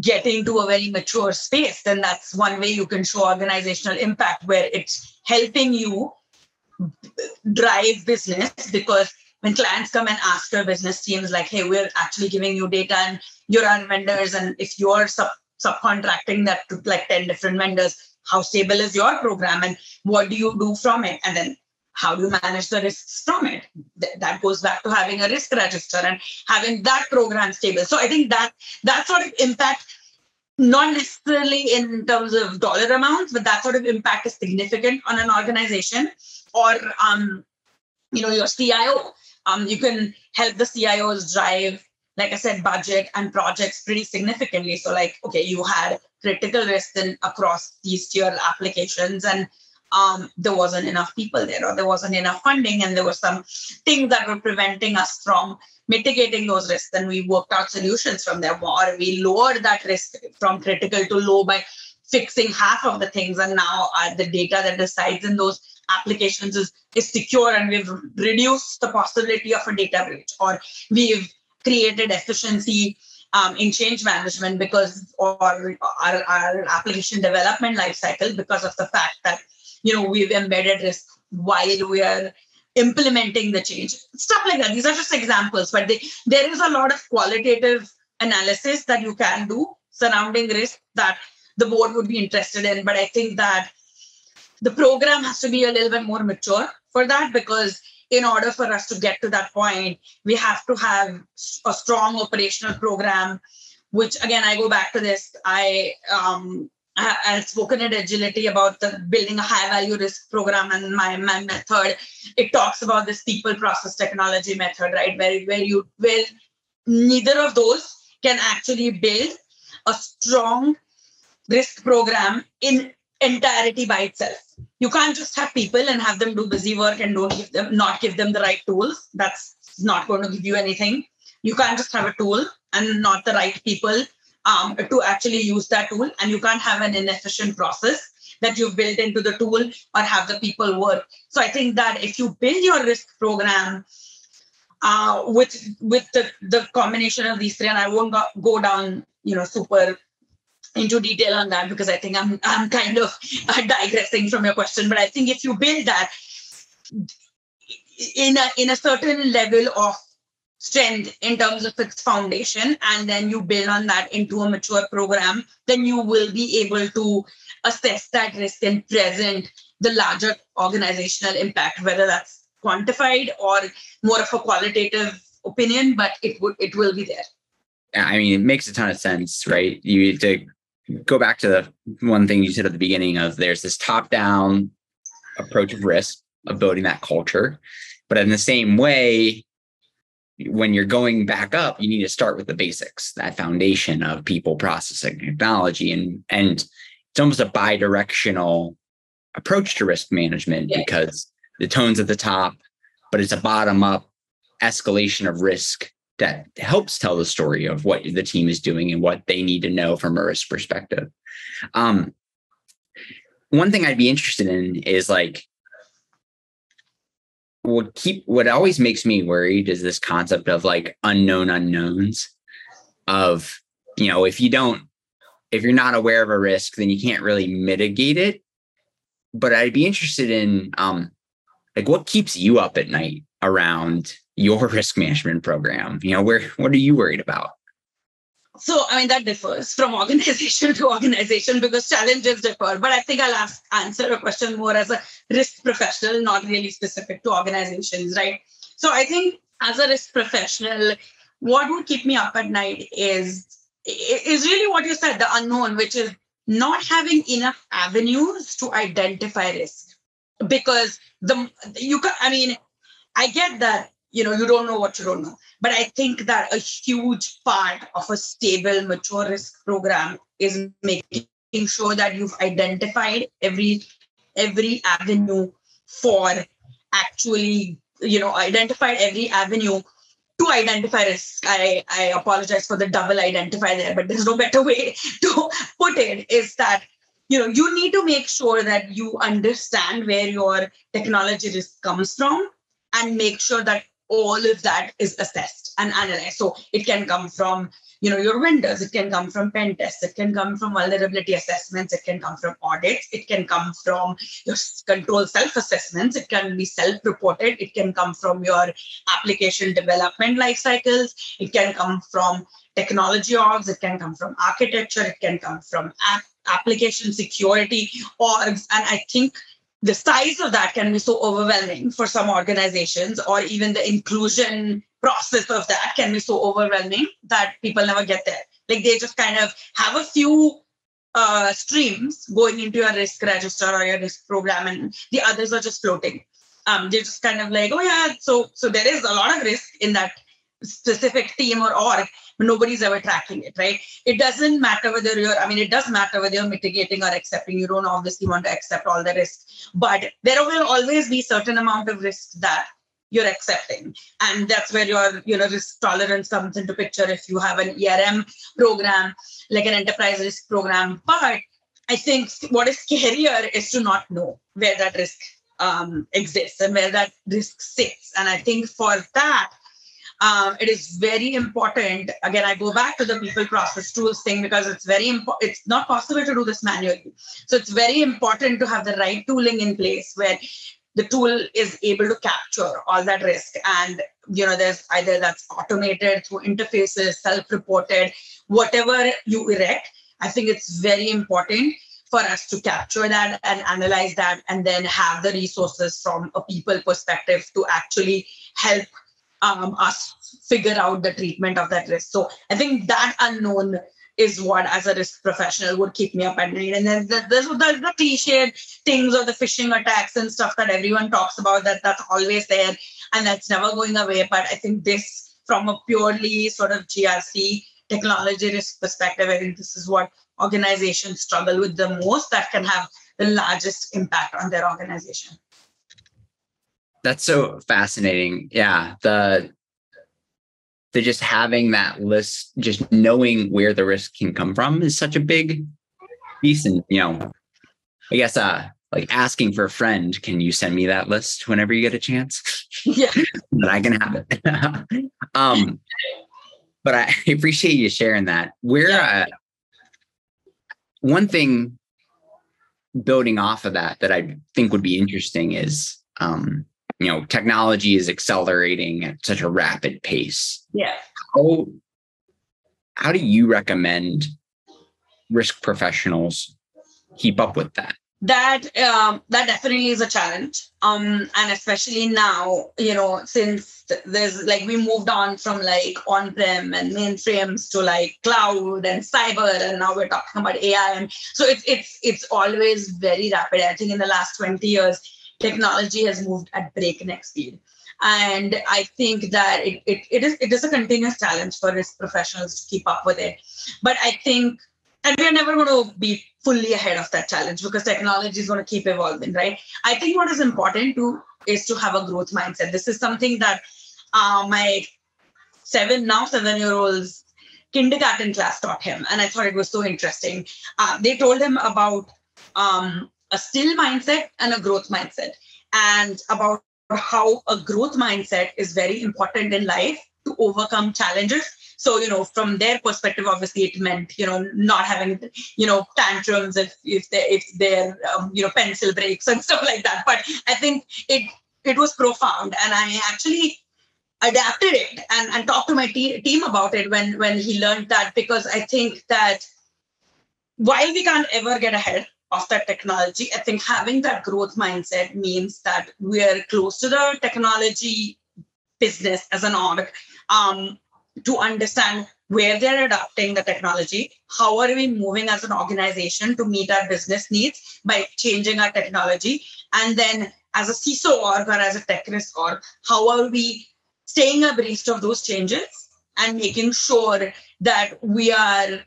[0.00, 4.44] getting to a very mature space, then that's one way you can show organizational impact
[4.44, 6.12] where it's helping you
[7.52, 12.28] drive business because when clients come and ask your business teams like hey we're actually
[12.28, 15.30] giving you data and you're on vendors and if you're sub-
[15.64, 20.36] subcontracting that to like 10 different vendors how stable is your program and what do
[20.36, 21.56] you do from it and then
[21.94, 23.66] how do you manage the risks from it?
[24.00, 27.84] Th- that goes back to having a risk register and having that program stable.
[27.84, 28.52] So i think that
[28.84, 29.84] that sort of impact
[30.58, 35.18] not necessarily in terms of dollar amounts but that sort of impact is significant on
[35.18, 36.10] an organization
[36.54, 36.74] or
[37.04, 37.44] um
[38.12, 39.12] you know your cio
[39.46, 41.82] um you can help the cios drive
[42.16, 44.76] like i said budget and projects pretty significantly.
[44.76, 49.48] So like okay you had critical risks in across these tier applications and
[49.92, 53.44] um, there wasn't enough people there or there wasn't enough funding and there were some
[53.84, 56.90] things that were preventing us from mitigating those risks.
[56.94, 58.58] And we worked out solutions from there.
[58.62, 61.64] Or we lowered that risk from critical to low by
[62.10, 63.38] fixing half of the things.
[63.38, 65.60] And now uh, the data that resides in those
[65.98, 70.32] applications is, is secure and we've reduced the possibility of a data breach.
[70.40, 71.30] Or we've
[71.64, 72.96] created efficiency
[73.34, 79.16] um, in change management because or our, our application development lifecycle because of the fact
[79.24, 79.40] that
[79.82, 82.32] you know we've embedded risk while we are
[82.74, 83.94] implementing the change.
[84.16, 84.72] Stuff like that.
[84.72, 87.90] These are just examples but they, there is a lot of qualitative
[88.20, 91.18] analysis that you can do surrounding risk that
[91.56, 92.84] the board would be interested in.
[92.84, 93.70] But i think that
[94.62, 98.52] the program has to be a little bit more mature for that because in order
[98.52, 101.20] for us to get to that point we have to have
[101.66, 103.40] a strong operational program
[103.90, 105.34] which again i go back to this.
[105.44, 110.94] I um, I've spoken at agility about the building a high value risk program and
[110.94, 111.96] my, my method.
[112.36, 115.18] It talks about this people process technology method, right?
[115.18, 116.24] Where, where you where
[116.86, 119.30] neither of those can actually build
[119.86, 120.76] a strong
[121.48, 124.38] risk program in entirety by itself.
[124.78, 127.74] You can't just have people and have them do busy work and don't give them
[127.74, 129.08] not give them the right tools.
[129.14, 131.04] That's not going to give you anything.
[131.42, 134.04] You can't just have a tool and not the right people
[134.44, 138.76] um, to actually use that tool and you can't have an inefficient process that you've
[138.76, 141.06] built into the tool or have the people work.
[141.28, 143.84] So I think that if you build your risk program
[144.82, 149.06] uh, with with the, the combination of these three, and I won't go, go down,
[149.22, 149.96] you know, super
[150.74, 153.16] into detail on that because I think I'm I'm kind of
[153.48, 154.88] uh, digressing from your question.
[154.88, 156.10] But I think if you build that
[158.16, 159.94] in a in a certain level of
[160.62, 164.86] strength in terms of its foundation and then you build on that into a mature
[164.92, 167.24] program then you will be able to
[167.64, 173.58] assess that risk and present the larger organizational impact whether that's quantified or
[174.04, 177.24] more of a qualitative opinion but it would it will be there.
[177.96, 179.84] I mean it makes a ton of sense right?
[179.84, 180.46] You to
[181.04, 181.72] go back to the
[182.06, 184.70] one thing you said at the beginning of there's this top down
[185.38, 187.58] approach of risk of building that culture
[188.08, 189.44] but in the same way
[190.48, 194.24] when you're going back up, you need to start with the basics, that foundation of
[194.24, 196.64] people, processing, technology, and and
[197.10, 198.76] it's almost a bi-directional
[199.34, 200.78] approach to risk management yeah.
[200.78, 202.54] because the tone's at the top,
[203.10, 204.10] but it's a bottom-up
[204.62, 209.02] escalation of risk that helps tell the story of what the team is doing and
[209.02, 211.10] what they need to know from a risk perspective.
[211.74, 212.14] Um,
[213.50, 215.44] one thing I'd be interested in is like
[217.62, 222.28] what keep what always makes me worried is this concept of like unknown unknowns
[223.06, 223.60] of
[223.96, 224.82] you know if you don't
[225.52, 228.42] if you're not aware of a risk then you can't really mitigate it.
[229.34, 231.10] But i'd be interested in um
[231.76, 236.00] like what keeps you up at night around your risk management program?
[236.02, 237.50] You know where what are you worried about
[238.58, 242.78] so i mean that differs from organization to organization because challenges differ.
[242.78, 246.70] But i think i'll ask, answer a question more as a risk professional not really
[246.70, 248.40] specific to organizations right?
[248.76, 250.94] So i think as a risk professional
[251.40, 253.46] what would keep me up at night is
[253.86, 256.14] is really what you said the unknown which is
[256.46, 259.96] not having enough avenues to identify risk.
[260.46, 262.56] Because the you can i mean
[263.14, 266.26] i get that you know you don't know what you don't know but i think
[266.26, 272.36] that a huge part of a stable mature risk program is making sure that you've
[272.40, 273.82] identified every
[274.36, 275.50] every avenue
[275.86, 276.30] for
[276.92, 279.80] actually you know identified every avenue
[280.38, 281.44] to identify risk.
[281.46, 285.98] I i apologize for the double identify there but there's no better way to put
[285.98, 286.84] it is that
[287.28, 292.14] you know you need to make sure that you understand where your technology risk comes
[292.14, 292.48] from
[292.94, 296.36] and make sure that all of that is assessed and analyzed.
[296.36, 297.70] So it can come from
[298.02, 301.34] you know your vendors, it can come from pen tests, it can come from vulnerability
[301.34, 306.56] assessments, it can come from audits, it can come from your control self-assessments, it can
[306.56, 308.66] be self-reported, it can come from your
[309.16, 312.44] application development life cycles, it can come from
[312.74, 317.88] technology orgs, it can come from architecture, it can come from app application security
[318.20, 318.66] orgs.
[318.72, 319.38] And I think
[319.82, 324.82] the size of that can be so overwhelming for some organizations or even the inclusion
[325.02, 328.42] process of that can be so overwhelming that people never get there.
[328.68, 330.60] Like they just kind of have a few
[331.14, 335.60] uh, streams going into your risk register or your risk program and the others are
[335.60, 336.24] just floating.
[336.68, 339.42] Um, they're just kind of like oh yeah so so there is a lot of
[339.42, 340.12] risk in that
[340.62, 342.06] specific team or org
[342.42, 343.80] nobody's ever tracking it, right?
[344.04, 347.58] It doesn't matter whether you're, I mean, it does matter whether you're mitigating or accepting.
[347.58, 349.40] You don't obviously want to accept all the risk,
[349.74, 352.66] but there will always be certain amount of risk that
[353.12, 357.38] you're accepting and that's where your you know risk tolerance comes into picture if you
[357.38, 358.24] have an erm
[358.56, 359.14] program
[359.50, 361.38] like an enterprise risk program but
[361.90, 365.18] i think what is scarier is to not know where that risk
[365.58, 369.52] um, exists and where that risk sits and i think for that
[370.22, 372.12] um, it is very important.
[372.22, 375.50] Again, I go back to the people process tools thing because it's very important.
[375.50, 377.12] It's not possible to do this manually.
[377.48, 380.38] So it's very important to have the right tooling in place where
[380.94, 383.54] the tool is able to capture all that risk.
[383.64, 388.12] And you know, there's either that's automated through interfaces, self-reported,
[388.46, 389.88] whatever you erect.
[390.20, 391.74] I think it's very important
[392.12, 396.42] for us to capture that and analyze that and then have the resources from a
[396.42, 398.86] people perspective to actually help
[399.42, 402.10] um, us figure out the treatment of that risk.
[402.10, 403.78] So I think that unknown
[404.16, 406.74] is what, as a risk professional, would keep me up at night.
[406.74, 410.70] And then there's the, the, the cliched things of the phishing attacks and stuff that
[410.70, 411.64] everyone talks about.
[411.64, 412.76] That that's always there,
[413.14, 414.26] and that's never going away.
[414.30, 419.56] But I think this, from a purely sort of GRC technology risk perspective, I think
[419.56, 422.30] this is what organizations struggle with the most.
[422.30, 422.88] That can have
[423.18, 425.38] the largest impact on their organization.
[427.02, 428.48] That's so fascinating.
[428.52, 429.52] Yeah, the
[430.92, 435.16] the just having that list, just knowing where the risk can come from is such
[435.16, 435.66] a big
[436.40, 436.64] piece.
[436.64, 437.32] And you know,
[438.10, 441.72] I guess uh like asking for a friend, can you send me that list whenever
[441.72, 442.68] you get a chance?
[442.84, 443.10] Yeah.
[443.52, 445.10] that I can have it.
[445.34, 445.80] um
[446.84, 448.52] but I appreciate you sharing that.
[448.60, 449.26] Where yeah.
[449.28, 449.36] uh,
[451.00, 451.78] one thing
[453.02, 456.66] building off of that that I think would be interesting is um,
[457.04, 460.64] you know, technology is accelerating at such a rapid pace.
[460.72, 460.94] Yeah.
[461.34, 461.66] How
[462.94, 464.26] how do you recommend
[465.30, 466.56] risk professionals
[467.18, 467.94] keep up with that?
[468.22, 474.44] that um, that definitely is a challenge um and especially now you know since there's
[474.44, 479.80] like we moved on from like on-prem and mainframes to like cloud and cyber and
[479.80, 483.90] now we're talking about ai and so it's it's it's always very rapid i think
[483.90, 485.00] in the last 20 years
[485.42, 487.58] technology has moved at breakneck speed.
[488.00, 491.98] And i think that it, it, it is it is a continuous challenge for risk
[491.98, 493.40] professionals to keep up with it.
[493.82, 494.60] But i think
[495.04, 498.58] and we're never going to be fully ahead of that challenge because technology is going
[498.64, 499.58] to keep evolving right?
[499.84, 502.72] I think what is important to is to have a growth mindset.
[502.72, 503.62] This is something that
[504.12, 504.84] uh, my
[505.64, 507.24] seven now seven year olds
[507.72, 510.46] kindergarten class taught him and i thought it was so interesting.
[510.78, 512.10] Uh, they told him about
[512.56, 515.32] um, a still mindset and a growth mindset.
[515.72, 521.44] And about how a growth mindset is very important in life to overcome challenges.
[521.78, 525.18] So, you know, from their perspective, obviously it meant, you know, not having,
[525.56, 529.62] you know, tantrums if if they if their um, you know pencil breaks and stuff
[529.64, 530.04] like that.
[530.06, 531.28] But I think it
[531.64, 533.58] it was profound, and I actually
[534.22, 537.88] adapted it and, and talked to my te- team about it when when he learned
[537.88, 539.40] that because I think that
[540.56, 545.14] while we can't ever get ahead of that technology, I think having that growth mindset
[545.14, 548.18] means that we're close to the technology
[548.80, 549.88] business as an org.
[550.28, 550.78] Um,
[551.26, 556.46] to understand where they're adopting the technology, how are we moving as an organization to
[556.46, 561.52] meet our business needs by changing our technology, and then as a CISO org or
[561.52, 563.66] as a tech risk org, how are we
[564.06, 565.68] staying abreast of those changes
[566.18, 568.80] and making sure that we are,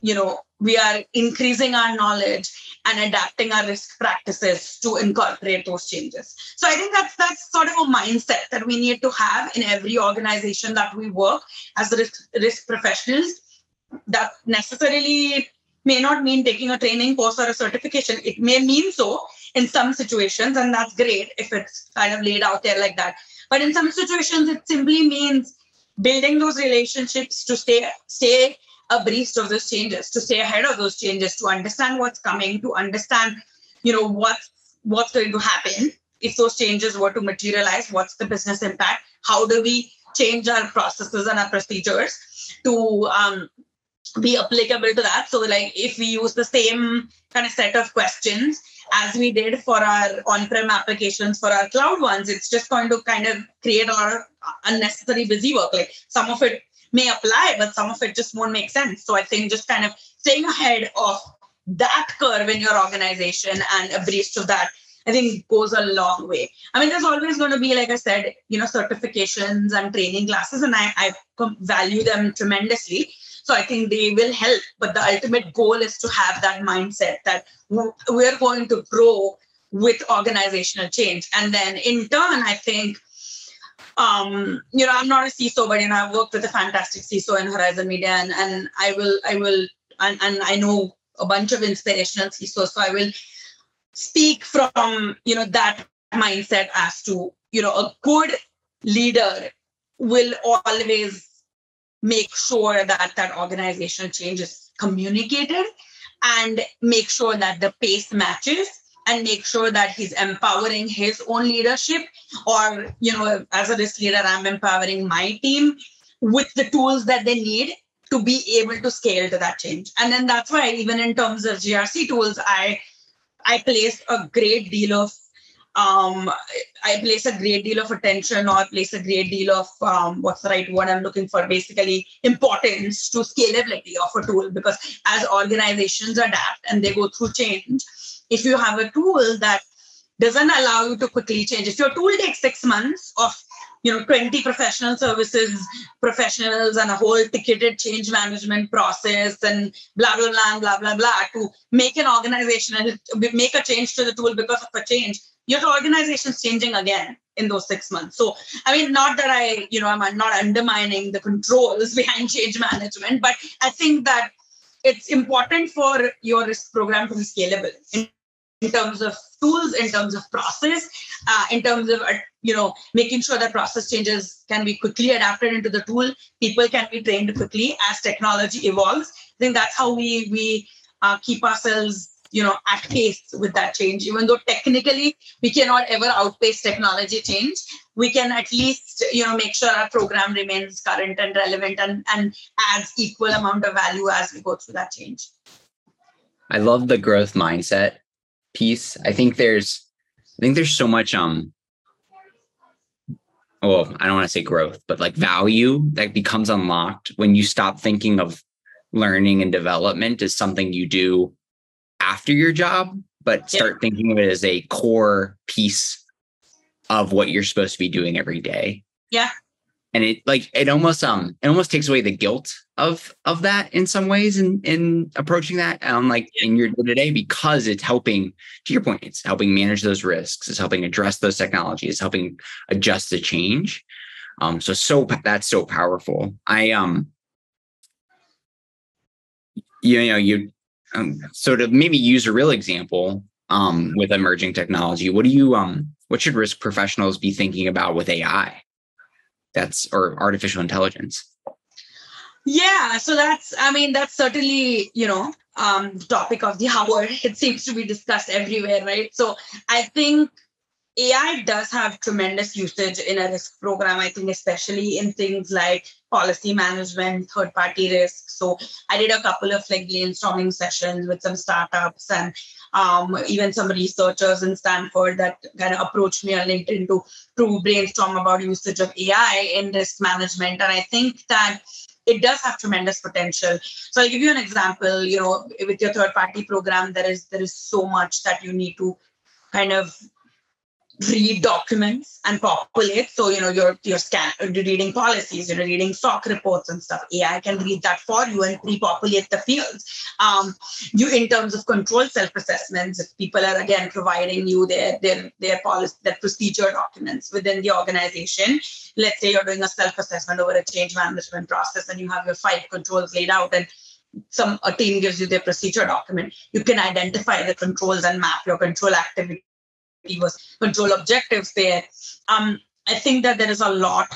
[0.00, 2.50] you know, we are increasing our knowledge
[2.84, 6.34] and adapting our risk practices to incorporate those changes.
[6.56, 9.62] So I think that's that's sort of a mindset that we need to have in
[9.62, 11.42] every organization that we work
[11.76, 13.40] as risk, risk professionals.
[14.06, 15.48] That necessarily
[15.84, 18.16] may not mean taking a training course or a certification.
[18.24, 22.42] It may mean so in some situations, and that's great if it's kind of laid
[22.42, 23.16] out there like that.
[23.48, 25.56] But in some situations, it simply means
[26.00, 28.56] building those relationships to stay stay
[28.90, 32.74] abreast of those changes, to stay ahead of those changes, to understand what's coming, to
[32.74, 33.36] understand,
[33.82, 34.50] you know, what's
[34.82, 39.02] what's going to happen if those changes were to materialize, what's the business impact?
[39.22, 42.18] How do we change our processes and our procedures
[42.64, 43.48] to um,
[44.20, 45.26] be applicable to that?
[45.28, 48.60] So, like, if we use the same kind of set of questions
[48.92, 53.02] as we did for our on-prem applications for our cloud ones, it's just going to
[53.02, 54.22] kind of create a lot of
[54.64, 55.72] unnecessary busy work.
[55.72, 56.62] Like some of it
[56.92, 59.04] may apply, but some of it just won't make sense.
[59.04, 61.18] So I think just kind of staying ahead of
[61.66, 64.70] that curve in your organization and a abreast of that,
[65.06, 66.50] I think goes a long way.
[66.74, 70.26] I mean, there's always going to be, like I said, you know, certifications and training
[70.26, 71.12] classes, and I, I
[71.60, 73.12] value them tremendously.
[73.44, 74.60] So I think they will help.
[74.78, 79.38] But the ultimate goal is to have that mindset that we're going to grow
[79.70, 81.28] with organizational change.
[81.36, 82.98] And then in turn, I think
[83.98, 87.02] um, you know, I'm not a CISO, but you know, I've worked with a fantastic
[87.02, 89.66] CISO in Horizon Media, and, and I will, I will,
[90.00, 93.10] and, and I know a bunch of inspirational CISOs, so I will
[93.98, 95.84] speak from you know that
[96.14, 98.30] mindset as to you know a good
[98.84, 99.50] leader
[99.98, 101.28] will always
[102.00, 105.66] make sure that that organizational change is communicated
[106.22, 108.68] and make sure that the pace matches
[109.08, 112.02] and make sure that he's empowering his own leadership
[112.46, 115.76] or you know as a risk leader i'm empowering my team
[116.20, 117.72] with the tools that they need
[118.10, 119.92] to be able to scale to that change.
[119.98, 122.80] And then that's why even in terms of grc tools i
[123.44, 125.12] i place a great deal of
[125.78, 126.28] um,
[126.82, 130.22] I place a great deal of attention or I place a great deal of um,
[130.22, 134.76] what's the right word I'm looking for, basically importance to scalability of a tool because
[135.06, 137.84] as organizations adapt and they go through change,
[138.30, 139.60] if you have a tool that
[140.20, 143.32] doesn't allow you to quickly change, if your tool takes six months of
[143.84, 145.64] you know 20 professional services
[146.00, 151.22] professionals and a whole ticketed change management process and blah blah blah blah blah blah
[151.32, 152.98] to make an organization and
[153.32, 157.48] make a change to the tool because of a change your organization's changing again in
[157.48, 158.16] those six months.
[158.16, 162.58] So i mean not that i you know i'm not undermining the controls behind change
[162.58, 164.30] management but i think that
[164.84, 167.72] it's important for your risk program to be scalable.
[167.92, 168.08] in
[168.60, 170.88] in terms of tools, in terms of process,
[171.28, 175.10] uh, in terms of uh, you know making sure that process changes can be quickly
[175.10, 176.12] adapted into the tool.
[176.40, 179.12] People can be trained quickly as technology evolves.
[179.40, 180.68] I think that's how we we
[181.02, 184.06] uh, keep ourselves you know at pace with that change.
[184.06, 187.58] Even though technically we cannot ever outpace technology change,
[187.94, 192.04] we can at least you know make sure our program remains current and relevant and
[192.14, 192.34] and
[192.74, 195.28] adds equal amount of value as we go through that change.
[196.50, 197.98] I love the growth mindset
[198.58, 198.96] piece.
[199.04, 199.86] I think there's
[200.38, 201.52] I think there's so much um
[203.60, 207.42] well, I don't want to say growth, but like value that becomes unlocked when you
[207.42, 208.42] stop thinking of
[208.92, 211.34] learning and development as something you do
[212.00, 213.78] after your job, but start yeah.
[213.80, 216.04] thinking of it as a core piece
[216.88, 218.84] of what you're supposed to be doing every day.
[219.10, 219.30] Yeah
[219.94, 223.72] and it like it almost um it almost takes away the guilt of of that
[223.72, 227.66] in some ways in in approaching that um like in your day to day because
[227.66, 228.32] it's helping
[228.64, 232.38] to your point it's helping manage those risks it's helping address those technologies it's helping
[232.68, 233.84] adjust the change.
[234.40, 236.34] Um so so that's so powerful.
[236.46, 237.08] I um
[239.82, 240.52] you know you
[240.94, 245.54] um, so to maybe use a real example um with emerging technology what do you
[245.54, 248.62] um what should risk professionals be thinking about with ai
[249.58, 251.24] that's or artificial intelligence.
[252.46, 257.06] Yeah so that's i mean that's certainly you know um topic of the hour.
[257.28, 259.10] It seems to be discussed everywhere right?
[259.20, 259.36] So
[259.68, 260.30] i think
[261.06, 265.84] ai does have tremendous usage in a risk program i think especially in things like
[266.10, 268.30] policy management third party risk.
[268.38, 268.56] So
[268.90, 272.34] i did a couple of like brainstorming sessions with some startups and
[272.72, 277.02] um, even some researchers in Stanford that kind of approached me on LinkedIn to,
[277.36, 280.60] to brainstorm about usage of AI in risk management.
[280.60, 281.60] And I think that
[282.06, 283.58] it does have tremendous potential.
[283.62, 285.04] So I'll give you an example.
[285.04, 288.52] You know, with your third party program, there is there is so much that you
[288.52, 288.96] need to
[289.52, 289.94] kind of
[291.06, 293.10] read documents and populate.
[293.10, 297.04] So, you know, you're you're scan reading policies, you're reading SOC reports and stuff.
[297.12, 299.84] AI can read that for you and pre-populate the fields.
[300.18, 300.54] Um,
[300.92, 305.60] you in terms of control self-assessments, if people are again providing you their their their
[305.62, 308.60] policy, their procedure documents within the organization.
[308.96, 312.34] Let's say you're doing a self-assessment over a change management process and you have your
[312.34, 313.66] five controls laid out and
[314.30, 318.40] some a team gives you their procedure document you can identify the controls and map
[318.46, 319.44] your control activity
[320.16, 321.84] was control objectives there.
[322.28, 324.08] Um, I think that there is a lot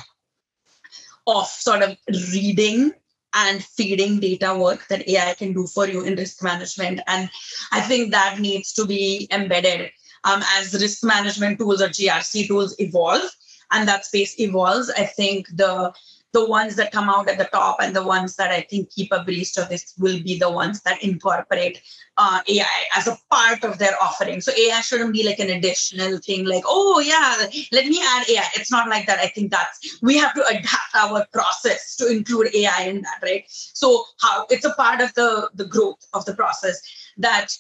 [1.27, 1.97] of sort of
[2.33, 2.93] reading
[3.35, 7.01] and feeding data work that AI can do for you in risk management.
[7.07, 7.31] And
[7.71, 9.91] I think that needs to be embedded
[10.25, 13.31] um, as risk management tools or GRC tools evolve
[13.71, 14.91] and that space evolves.
[14.91, 15.93] I think the
[16.33, 19.13] the ones that come out at the top and the ones that I think keep
[19.13, 21.83] abreast of this will be the ones that incorporate
[22.17, 24.41] uh, AI as a part of their offering.
[24.41, 28.49] So AI shouldn't be like an additional thing, like, oh yeah, let me add AI.
[28.55, 29.19] It's not like that.
[29.19, 33.45] I think that's we have to adapt our process to include AI in that, right?
[33.49, 36.81] So how it's a part of the the growth of the process
[37.19, 37.55] that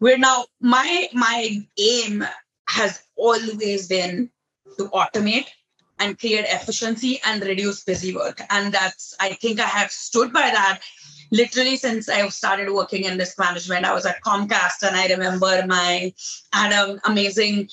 [0.00, 2.24] we're now my my aim
[2.68, 4.30] has always been
[4.78, 5.46] to automate
[5.98, 8.40] and create efficiency and reduce busy work.
[8.50, 10.80] And that's, I think I have stood by that
[11.30, 13.84] literally since I have started working in risk management.
[13.84, 16.12] I was at Comcast and I remember my,
[16.52, 17.68] I had an amazing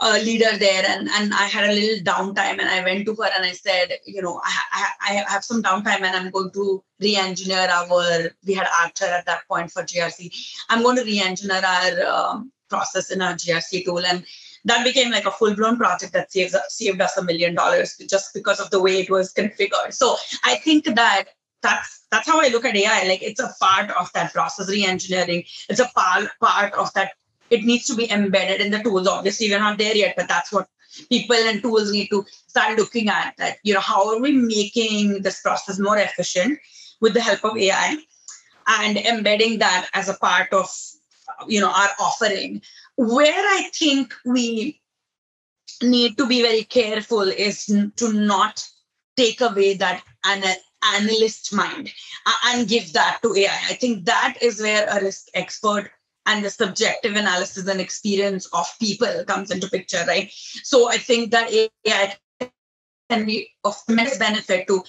[0.00, 3.30] uh, leader there and, and I had a little downtime and I went to her
[3.34, 6.82] and I said, you know, I, I, I have some downtime and I'm going to
[7.00, 10.34] re-engineer our, we had Archer at that point for GRC.
[10.68, 14.04] I'm going to re-engineer our um, process in our GRC tool.
[14.04, 14.24] And
[14.66, 18.34] that became like a full blown project that saves saved us a million dollars just
[18.34, 19.92] because of the way it was configured.
[19.92, 21.28] So I think that
[21.62, 23.06] that's that's how I look at AI.
[23.08, 25.44] Like it's a part of that process re-engineering.
[25.68, 27.12] It's a part part of that.
[27.48, 29.06] It needs to be embedded in the tools.
[29.06, 30.68] Obviously, we're not there yet, but that's what
[31.08, 33.34] people and tools need to start looking at.
[33.38, 36.58] That you know, how are we making this process more efficient
[37.00, 37.98] with the help of AI,
[38.66, 40.68] and embedding that as a part of
[41.46, 42.62] you know our offering
[42.96, 44.80] where I think we
[45.82, 48.66] need to be very careful is to not
[49.16, 50.42] take away that an
[50.94, 51.92] analyst mind
[52.46, 53.58] and give that to AI.
[53.68, 55.90] I think that is where a risk expert
[56.26, 60.30] and the subjective analysis and experience of people comes into picture, right?
[60.64, 62.16] So I think that AI
[63.08, 64.82] can be of immense benefit to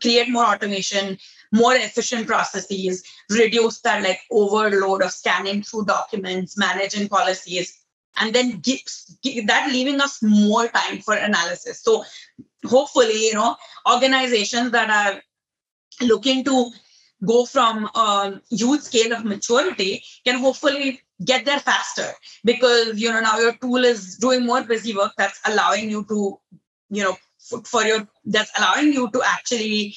[0.00, 1.18] create more automation,
[1.52, 7.78] more efficient processes, reduce that like overload of scanning through documents, managing policies,
[8.20, 11.82] and then gives that leaving us more time for analysis.
[11.82, 12.04] So
[12.64, 13.56] hopefully, you know,
[13.90, 15.22] organizations that are
[16.06, 16.70] looking to
[17.24, 22.10] go from a huge scale of maturity can hopefully get there faster
[22.44, 26.38] because you know now your tool is doing more busy work that's allowing you to
[26.90, 27.16] you know
[27.64, 29.94] for your that's allowing you to actually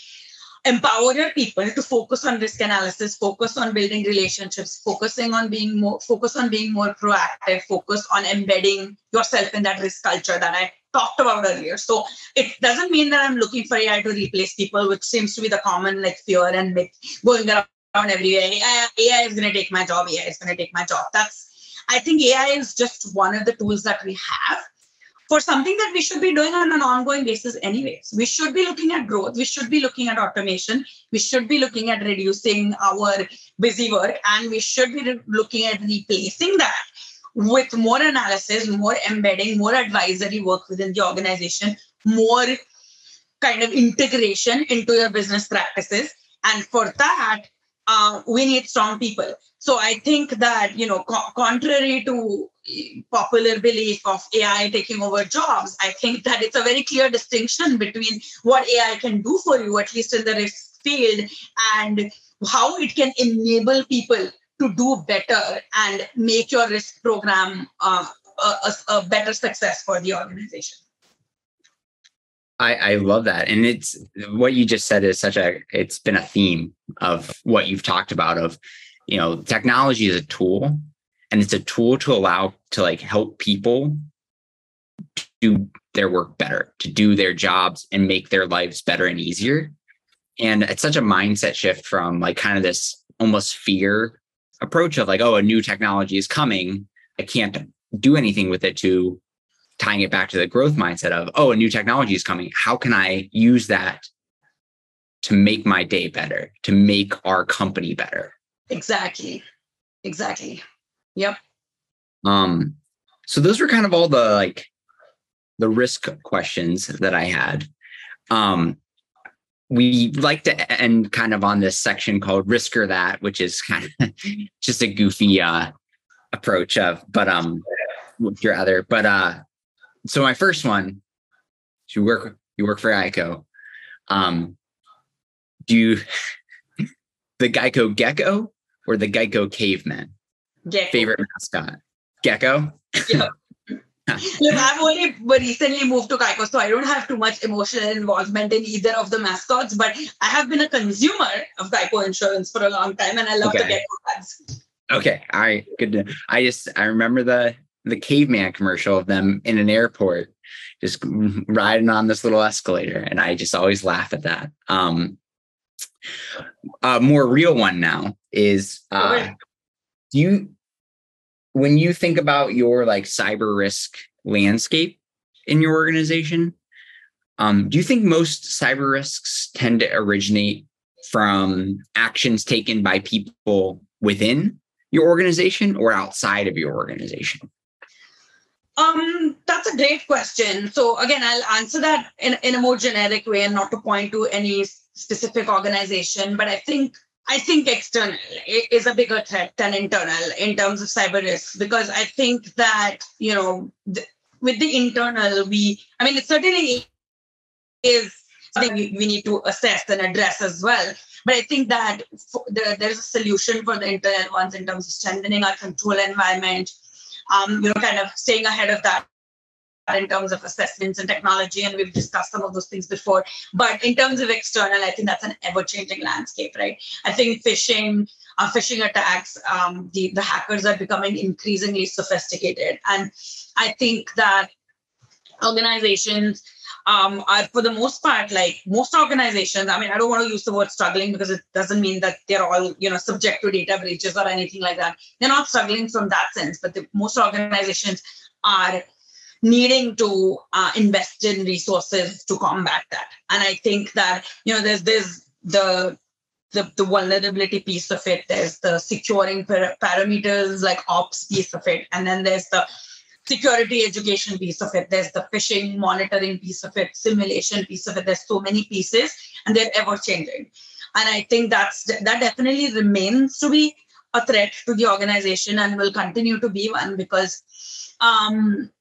[0.66, 5.80] empower your people to focus on risk analysis focus on building relationships focusing on being
[5.80, 10.56] more focus on being more proactive focus on embedding yourself in that risk culture that
[10.56, 11.78] i talked about earlier.
[11.78, 15.42] So it doesn't mean that i'm looking for ai to replace people which seems to
[15.42, 16.92] be the common like fear and myth
[17.26, 17.66] going around
[17.96, 18.44] everywhere.
[18.44, 20.86] Ai, uh, AI is going to take my job ai is going to take my
[20.86, 21.06] job.
[21.14, 21.52] That's
[21.90, 24.60] i think ai is just one of the tools that we have
[25.28, 28.14] for something that we should be doing on an ongoing basis anyways.
[28.16, 29.36] We should be looking at growth.
[29.36, 30.86] We should be looking at automation.
[31.12, 33.28] We should be looking at reducing our
[33.60, 34.18] busy work.
[34.30, 36.84] And we should be looking at replacing that
[37.36, 42.46] with more analysis more embedding more advisory work within the organization more
[43.42, 46.14] kind of integration into your business practices.
[46.46, 47.42] And for that
[47.88, 52.50] uh, we need strong people so i think that you know co- contrary to
[53.12, 57.78] popular belief of AI taking over jobs, I think that it's a very clear distinction
[57.78, 61.30] between what AI can do for you, at least in the risk field,
[61.76, 62.12] and
[62.48, 64.30] how it can enable people
[64.60, 68.06] to do better and make your risk program uh,
[68.44, 70.78] a, a, better success for the organization.
[72.60, 73.50] I, I love that.
[73.50, 73.98] And it's
[74.30, 78.12] what you just said is such a, it's been a theme of what you've talked
[78.12, 78.58] about of,
[79.08, 80.80] you know, technology is a tool
[81.32, 83.98] and it's a tool to allow to like help people
[85.42, 89.72] do their work better to do their jobs and make their lives better and easier
[90.40, 94.20] and it's such a mindset shift from like kind of this almost fear
[94.62, 96.88] approach of like oh a new technology is coming
[97.20, 97.58] i can't
[98.00, 99.20] do anything with it to
[99.80, 102.76] tying it back to the growth mindset of oh a new technology is coming how
[102.78, 104.08] can i use that
[105.22, 108.34] to make my day better to make our company better
[108.70, 109.44] exactly
[110.04, 110.62] exactly
[111.16, 111.38] Yep.
[112.26, 112.76] Um,
[113.26, 114.66] so those were kind of all the like
[115.58, 117.68] the risk questions that I had.
[118.30, 118.78] Um,
[119.70, 123.62] we like to end kind of on this section called risk or that, which is
[123.62, 124.14] kind of
[124.62, 125.72] just a goofy uh
[126.34, 127.64] approach of, but um
[128.20, 129.40] with your other, but uh
[130.06, 131.02] so my first one,
[131.94, 133.46] you work you work for Geico.
[134.08, 134.58] Um
[135.66, 135.98] do you
[137.40, 138.52] the Geico gecko
[138.88, 140.12] or the Geico caveman?
[140.70, 140.92] Gecko.
[140.92, 141.80] Favorite mascot?
[142.24, 142.74] Gecko?
[143.10, 143.30] Yeah.
[144.40, 148.54] Look, I've only recently moved to Geico, so I don't have too much emotional involvement
[148.54, 152.64] in either of the mascots, but I have been a consumer of Geico insurance for
[152.64, 153.64] a long time and I love okay.
[153.64, 154.66] the Gecko ads.
[154.92, 155.24] Okay.
[155.34, 155.66] All right.
[155.80, 155.92] Good.
[155.94, 160.34] To, I just, I remember the, the caveman commercial of them in an airport
[160.82, 161.04] just
[161.48, 163.00] riding on this little escalator.
[163.00, 164.52] And I just always laugh at that.
[164.68, 165.18] Um,
[166.84, 169.36] a more real one now is uh, okay.
[170.12, 170.50] do you
[171.54, 175.00] when you think about your like cyber risk landscape
[175.48, 176.54] in your organization,
[177.38, 180.66] um, do you think most cyber risks tend to originate
[181.12, 184.60] from actions taken by people within
[184.92, 187.50] your organization or outside of your organization?
[188.78, 190.72] Um, that's a great question.
[190.72, 194.12] So again, I'll answer that in, in a more generic way and not to point
[194.12, 196.96] to any specific organization, but I think
[197.28, 198.18] I think external
[198.48, 203.00] is a bigger threat than internal in terms of cyber risk because I think that
[203.18, 204.04] you know the,
[204.42, 206.86] with the internal we I mean it certainly
[207.82, 208.14] is
[208.54, 210.94] something we, we need to assess and address as well.
[211.26, 212.04] But I think that
[212.48, 216.72] the, there's a solution for the internal ones in terms of strengthening our control environment,
[217.34, 219.06] um, you know, kind of staying ahead of that
[219.96, 223.24] in terms of assessments and technology, and we've discussed some of those things before.
[223.54, 226.82] But in terms of external, I think that's an ever-changing landscape, right?
[227.06, 228.10] I think phishing,
[228.40, 233.12] uh, phishing attacks, um, the the hackers are becoming increasingly sophisticated, and
[233.56, 234.50] I think that
[235.44, 236.42] organizations
[236.88, 240.30] um, are for the most part like most organizations i mean i don't want to
[240.30, 243.52] use the word struggling because it doesn't mean that they're all you know subject to
[243.52, 247.18] data breaches or anything like that they're not struggling from that sense but the, most
[247.18, 248.04] organizations
[248.44, 248.84] are
[249.46, 253.10] needing to uh, invest in resources to combat that.
[253.30, 255.98] And I think that you know there's there's the
[256.52, 258.26] the, the vulnerability piece of it.
[258.28, 262.68] There's the securing par- parameters like ops piece of it, and then there's the
[263.28, 264.90] security education piece of it.
[264.90, 268.06] There's the phishing monitoring piece of it, simulation piece of it.
[268.06, 269.14] There's so many pieces,
[269.46, 270.52] and they're ever changing.
[270.96, 273.76] And I think that's that definitely remains to be
[274.14, 277.44] a threat to the organization and will continue to be one because
[278.00, 278.72] um,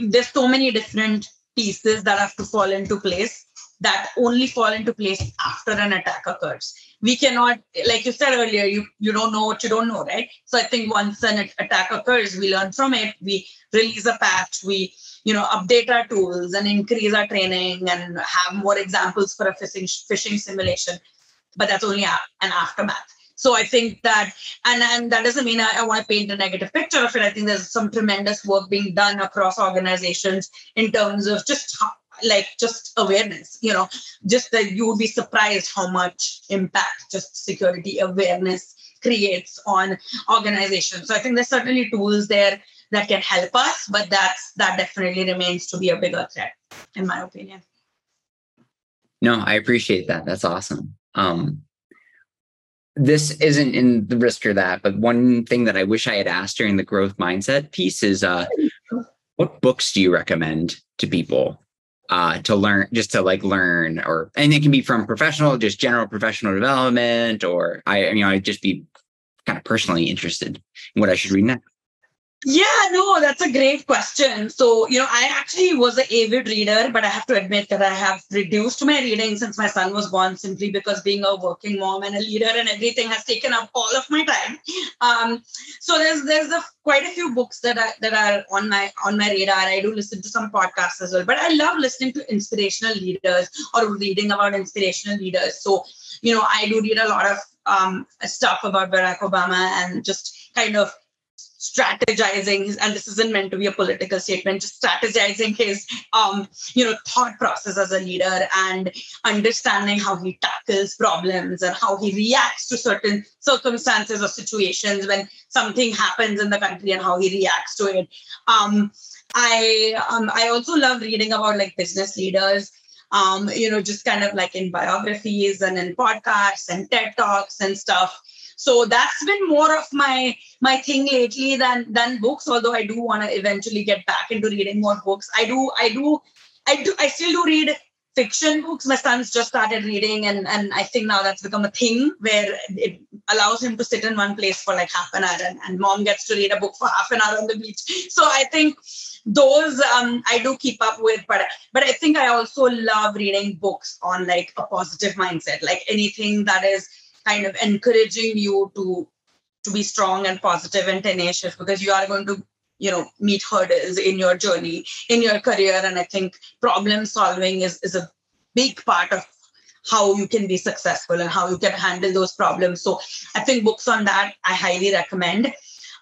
[0.00, 3.46] there's so many different pieces that have to fall into place
[3.80, 6.74] that only fall into place after an attack occurs.
[7.00, 10.28] We cannot like you said earlier you you don't know what you don't know right?
[10.46, 14.64] So i think once an attack occurs we learn from it we release a patch
[14.64, 14.92] we
[15.24, 19.54] you know update our tools and increase our training and have more examples for a
[19.54, 20.98] phishing phishing simulation.
[21.56, 23.08] But that's only an aftermath.
[23.38, 24.32] So I think that,
[24.64, 27.22] and, and that doesn't mean I, I want to paint a negative picture of it.
[27.22, 31.78] I think there's some tremendous work being done across organizations in terms of just
[32.24, 33.88] like just awareness you know
[34.26, 39.96] just that you would be surprised how much impact just security awareness creates on
[40.28, 41.06] organizations.
[41.08, 42.60] So i think there's certainly tools there
[42.90, 46.52] that can help us but that's that definitely remains to be a bigger threat
[46.96, 47.62] in my opinion.
[49.22, 50.24] No i appreciate that.
[50.24, 50.94] That's awesome.
[51.14, 51.62] Um
[52.98, 56.26] this isn't in the risk or that, but one thing that I wish I had
[56.26, 58.46] asked during the growth mindset piece is uh,
[59.36, 61.62] what books do you recommend to people
[62.08, 65.78] uh, to learn, just to like learn, or and it can be from professional, just
[65.78, 68.84] general professional development, or I, you know, I'd just be
[69.46, 70.62] kind of personally interested
[70.94, 71.68] in what I should read next.
[72.46, 74.48] Yeah, no, that's a great question.
[74.48, 77.82] So, you know, I actually was an avid reader, but I have to admit that
[77.82, 81.80] I have reduced my reading since my son was born simply because being a working
[81.80, 84.58] mom and a leader and everything has taken up all of my time.
[85.00, 85.42] Um,
[85.80, 89.18] so there's there's a, quite a few books that are that are on my on
[89.18, 89.56] my radar.
[89.56, 93.50] I do listen to some podcasts as well, but I love listening to inspirational leaders
[93.74, 95.60] or reading about inspirational leaders.
[95.60, 95.82] So,
[96.22, 100.52] you know, I do read a lot of um, stuff about Barack Obama and just
[100.54, 100.94] kind of
[101.58, 106.84] strategizing and this isn't meant to be a political statement just strategizing his um you
[106.84, 108.92] know thought process as a leader and
[109.24, 115.28] understanding how he tackles problems and how he reacts to certain circumstances or situations when
[115.48, 118.08] something happens in the country and how he reacts to it.
[118.46, 118.92] Um
[119.34, 122.72] i um i also love reading about like business leaders
[123.12, 127.60] um you know just kind of like in biographies and in podcasts and ted talks
[127.60, 128.20] and stuff
[128.58, 132.48] so that's been more of my my thing lately than than books.
[132.48, 135.30] Although I do want to eventually get back into reading more books.
[135.36, 136.20] I do I do
[136.66, 137.76] I do I still do read
[138.16, 138.84] fiction books.
[138.84, 142.58] My son's just started reading, and and I think now that's become a thing where
[142.70, 145.78] it allows him to sit in one place for like half an hour, and, and
[145.78, 147.82] mom gets to read a book for half an hour on the beach.
[148.10, 148.76] So I think
[149.24, 151.42] those um, I do keep up with, but
[151.72, 156.44] but I think I also love reading books on like a positive mindset, like anything
[156.46, 156.88] that is
[157.28, 159.06] kind of encouraging you to
[159.64, 162.42] to be strong and positive and tenacious because you are going to
[162.78, 165.80] you know meet hurdles in your journey in your career.
[165.84, 168.08] And i think problem solving is is a
[168.54, 169.26] big part of
[169.90, 172.82] how you can be successful and how you can handle those problems.
[172.82, 173.00] So
[173.34, 175.52] i think books on that i highly recommend.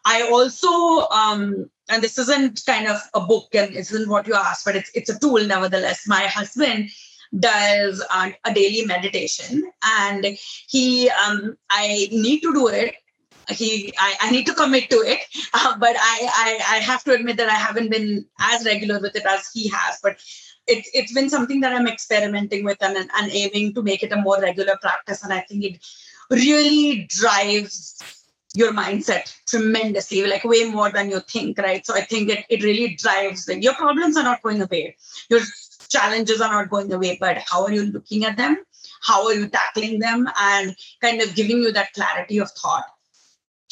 [0.04, 4.64] I also um and this isn't kind of a book and isn't what you asked
[4.64, 6.06] but it's it's a tool nevertheless.
[6.06, 6.90] My husband
[7.38, 9.70] does uh, a daily meditation.
[9.82, 10.26] And
[10.68, 12.94] he um i need to do it.
[13.48, 15.20] He I, I need to commit to it.
[15.54, 19.16] Uh, but I, I i have to admit that i haven't been as regular with
[19.16, 19.98] it as he has.
[20.02, 20.16] But
[20.66, 24.16] it's it's been something that i'm experimenting with and, and aiming to make it a
[24.16, 25.22] more regular practice.
[25.22, 25.78] And i think it
[26.30, 27.96] really drives
[28.54, 31.84] your mindset tremendously like way more than you think right?
[31.86, 34.96] So i think it, it really drives like your problems are not going away.
[35.30, 35.40] Your
[35.88, 38.58] challenges are not going away, but how are you looking at them?
[39.02, 40.28] How are you tackling them?
[40.40, 42.84] And kind of giving you that clarity of thought,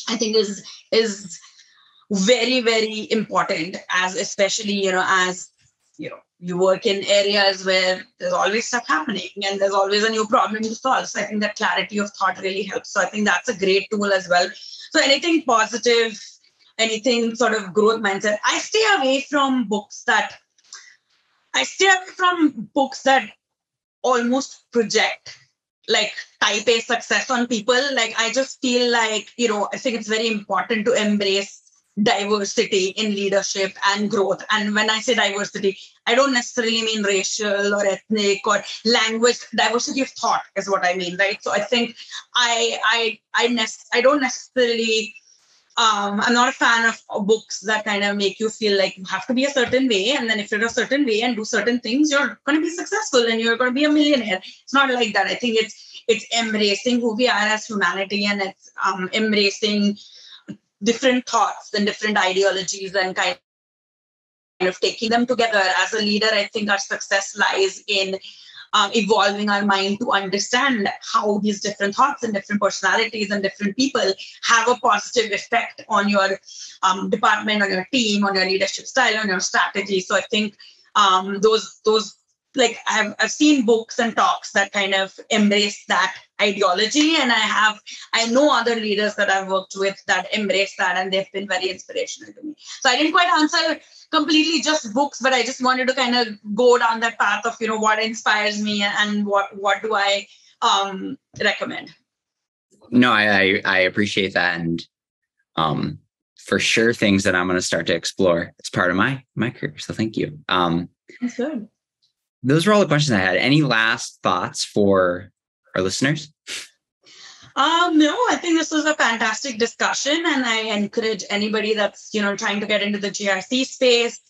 [0.08, 1.38] I think is is
[2.10, 5.48] very, very important as especially, you know, as
[5.96, 10.10] you know, you work in areas where there's always stuff happening and there's always a
[10.10, 11.08] new problem to solve.
[11.08, 12.92] So I think that clarity of thought really helps.
[12.92, 14.48] So I think that's a great tool as well.
[14.90, 16.20] So anything positive,
[16.78, 18.38] anything sort of growth mindset.
[18.44, 20.36] I stay away from books that
[21.54, 23.30] I stay away from books that
[24.02, 25.38] almost project
[25.88, 27.80] like type A success on people.
[27.94, 31.60] Like I just feel like, you know, I think it's very important to embrace
[32.02, 34.44] diversity in leadership and growth.
[34.50, 39.38] And when I say diversity, I don't necessarily mean racial or ethnic or language.
[39.54, 41.40] Diversity of thought is what I mean, right?
[41.42, 41.96] So I think
[42.34, 45.14] I I I ne- I don't necessarily
[45.76, 49.04] um, I'm not a fan of books that kind of make you feel like you
[49.06, 50.12] have to be a certain way.
[50.16, 52.70] And then if you're a certain way and do certain things, you're going to be
[52.70, 54.40] successful and you're going to be a millionaire.
[54.62, 55.26] It's not like that.
[55.26, 59.96] I think it's it's embracing who we are as humanity and it's um, embracing
[60.82, 63.38] different thoughts and different ideologies and kind
[64.60, 65.62] of taking them together.
[65.78, 68.18] As a leader, I think our success lies in
[68.74, 73.76] um, evolving our mind to understand how these different thoughts and different personalities and different
[73.76, 74.12] people
[74.42, 76.38] have a positive effect on your
[76.82, 80.00] um, department, on your team, on your leadership style, on your strategy.
[80.00, 80.56] So I think
[80.96, 82.16] um, those those
[82.56, 87.38] like I've I've seen books and talks that kind of embrace that ideology, and I
[87.38, 87.80] have
[88.12, 91.70] I know other leaders that I've worked with that embrace that, and they've been very
[91.70, 92.54] inspirational to me.
[92.80, 93.80] So I didn't quite answer
[94.10, 97.56] completely just books, but I just wanted to kind of go down that path of
[97.60, 100.26] you know what inspires me and what what do I
[100.62, 101.92] um, recommend.
[102.90, 104.86] No, I, I I appreciate that, and
[105.56, 105.98] um,
[106.36, 108.52] for sure things that I'm going to start to explore.
[108.60, 109.78] It's part of my my career.
[109.78, 110.38] So thank you.
[110.48, 110.88] Um,
[111.20, 111.68] That's good
[112.44, 113.36] those were all the questions I had.
[113.36, 115.32] Any last thoughts for
[115.74, 116.32] our listeners?
[117.56, 122.20] Um, no, I think this was a fantastic discussion, and I encourage anybody that's you
[122.20, 124.20] know trying to get into the GRC space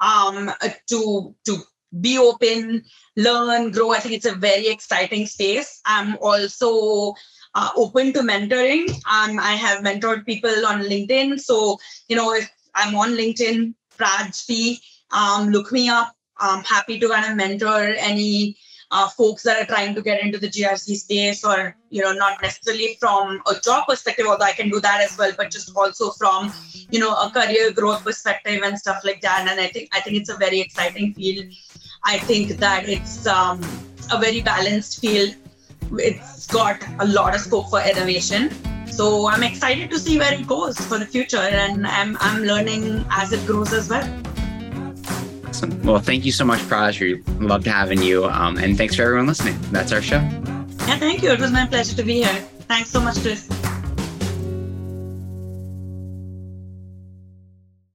[0.00, 0.50] um,
[0.88, 1.58] to to
[2.00, 2.84] be open,
[3.16, 3.92] learn, grow.
[3.92, 5.80] I think it's a very exciting space.
[5.86, 7.14] I'm also
[7.54, 8.88] uh, open to mentoring.
[9.10, 14.78] Um, I have mentored people on LinkedIn, so you know if I'm on LinkedIn, Praj
[15.10, 16.14] um, look me up.
[16.40, 18.56] I'm happy to kind of mentor any
[18.90, 22.40] uh, folks that are trying to get into the GRC space or, you know, not
[22.40, 26.10] necessarily from a job perspective, although I can do that as well, but just also
[26.12, 26.52] from,
[26.90, 29.46] you know, a career growth perspective and stuff like that.
[29.48, 31.52] And I think, I think it's a very exciting field.
[32.04, 33.60] I think that it's um,
[34.10, 35.34] a very balanced field.
[35.92, 38.50] It's got a lot of scope for innovation.
[38.86, 41.36] So I'm excited to see where it goes for the future.
[41.36, 44.06] And I'm, I'm learning as it grows as well.
[45.48, 45.82] Awesome.
[45.82, 47.00] Well, thank you so much, Praj.
[47.00, 48.26] We loved having you.
[48.26, 49.58] Um, and thanks for everyone listening.
[49.72, 50.16] That's our show.
[50.18, 51.30] Yeah, thank you.
[51.30, 52.34] It was my pleasure to be here.
[52.68, 53.48] Thanks so much, Chris.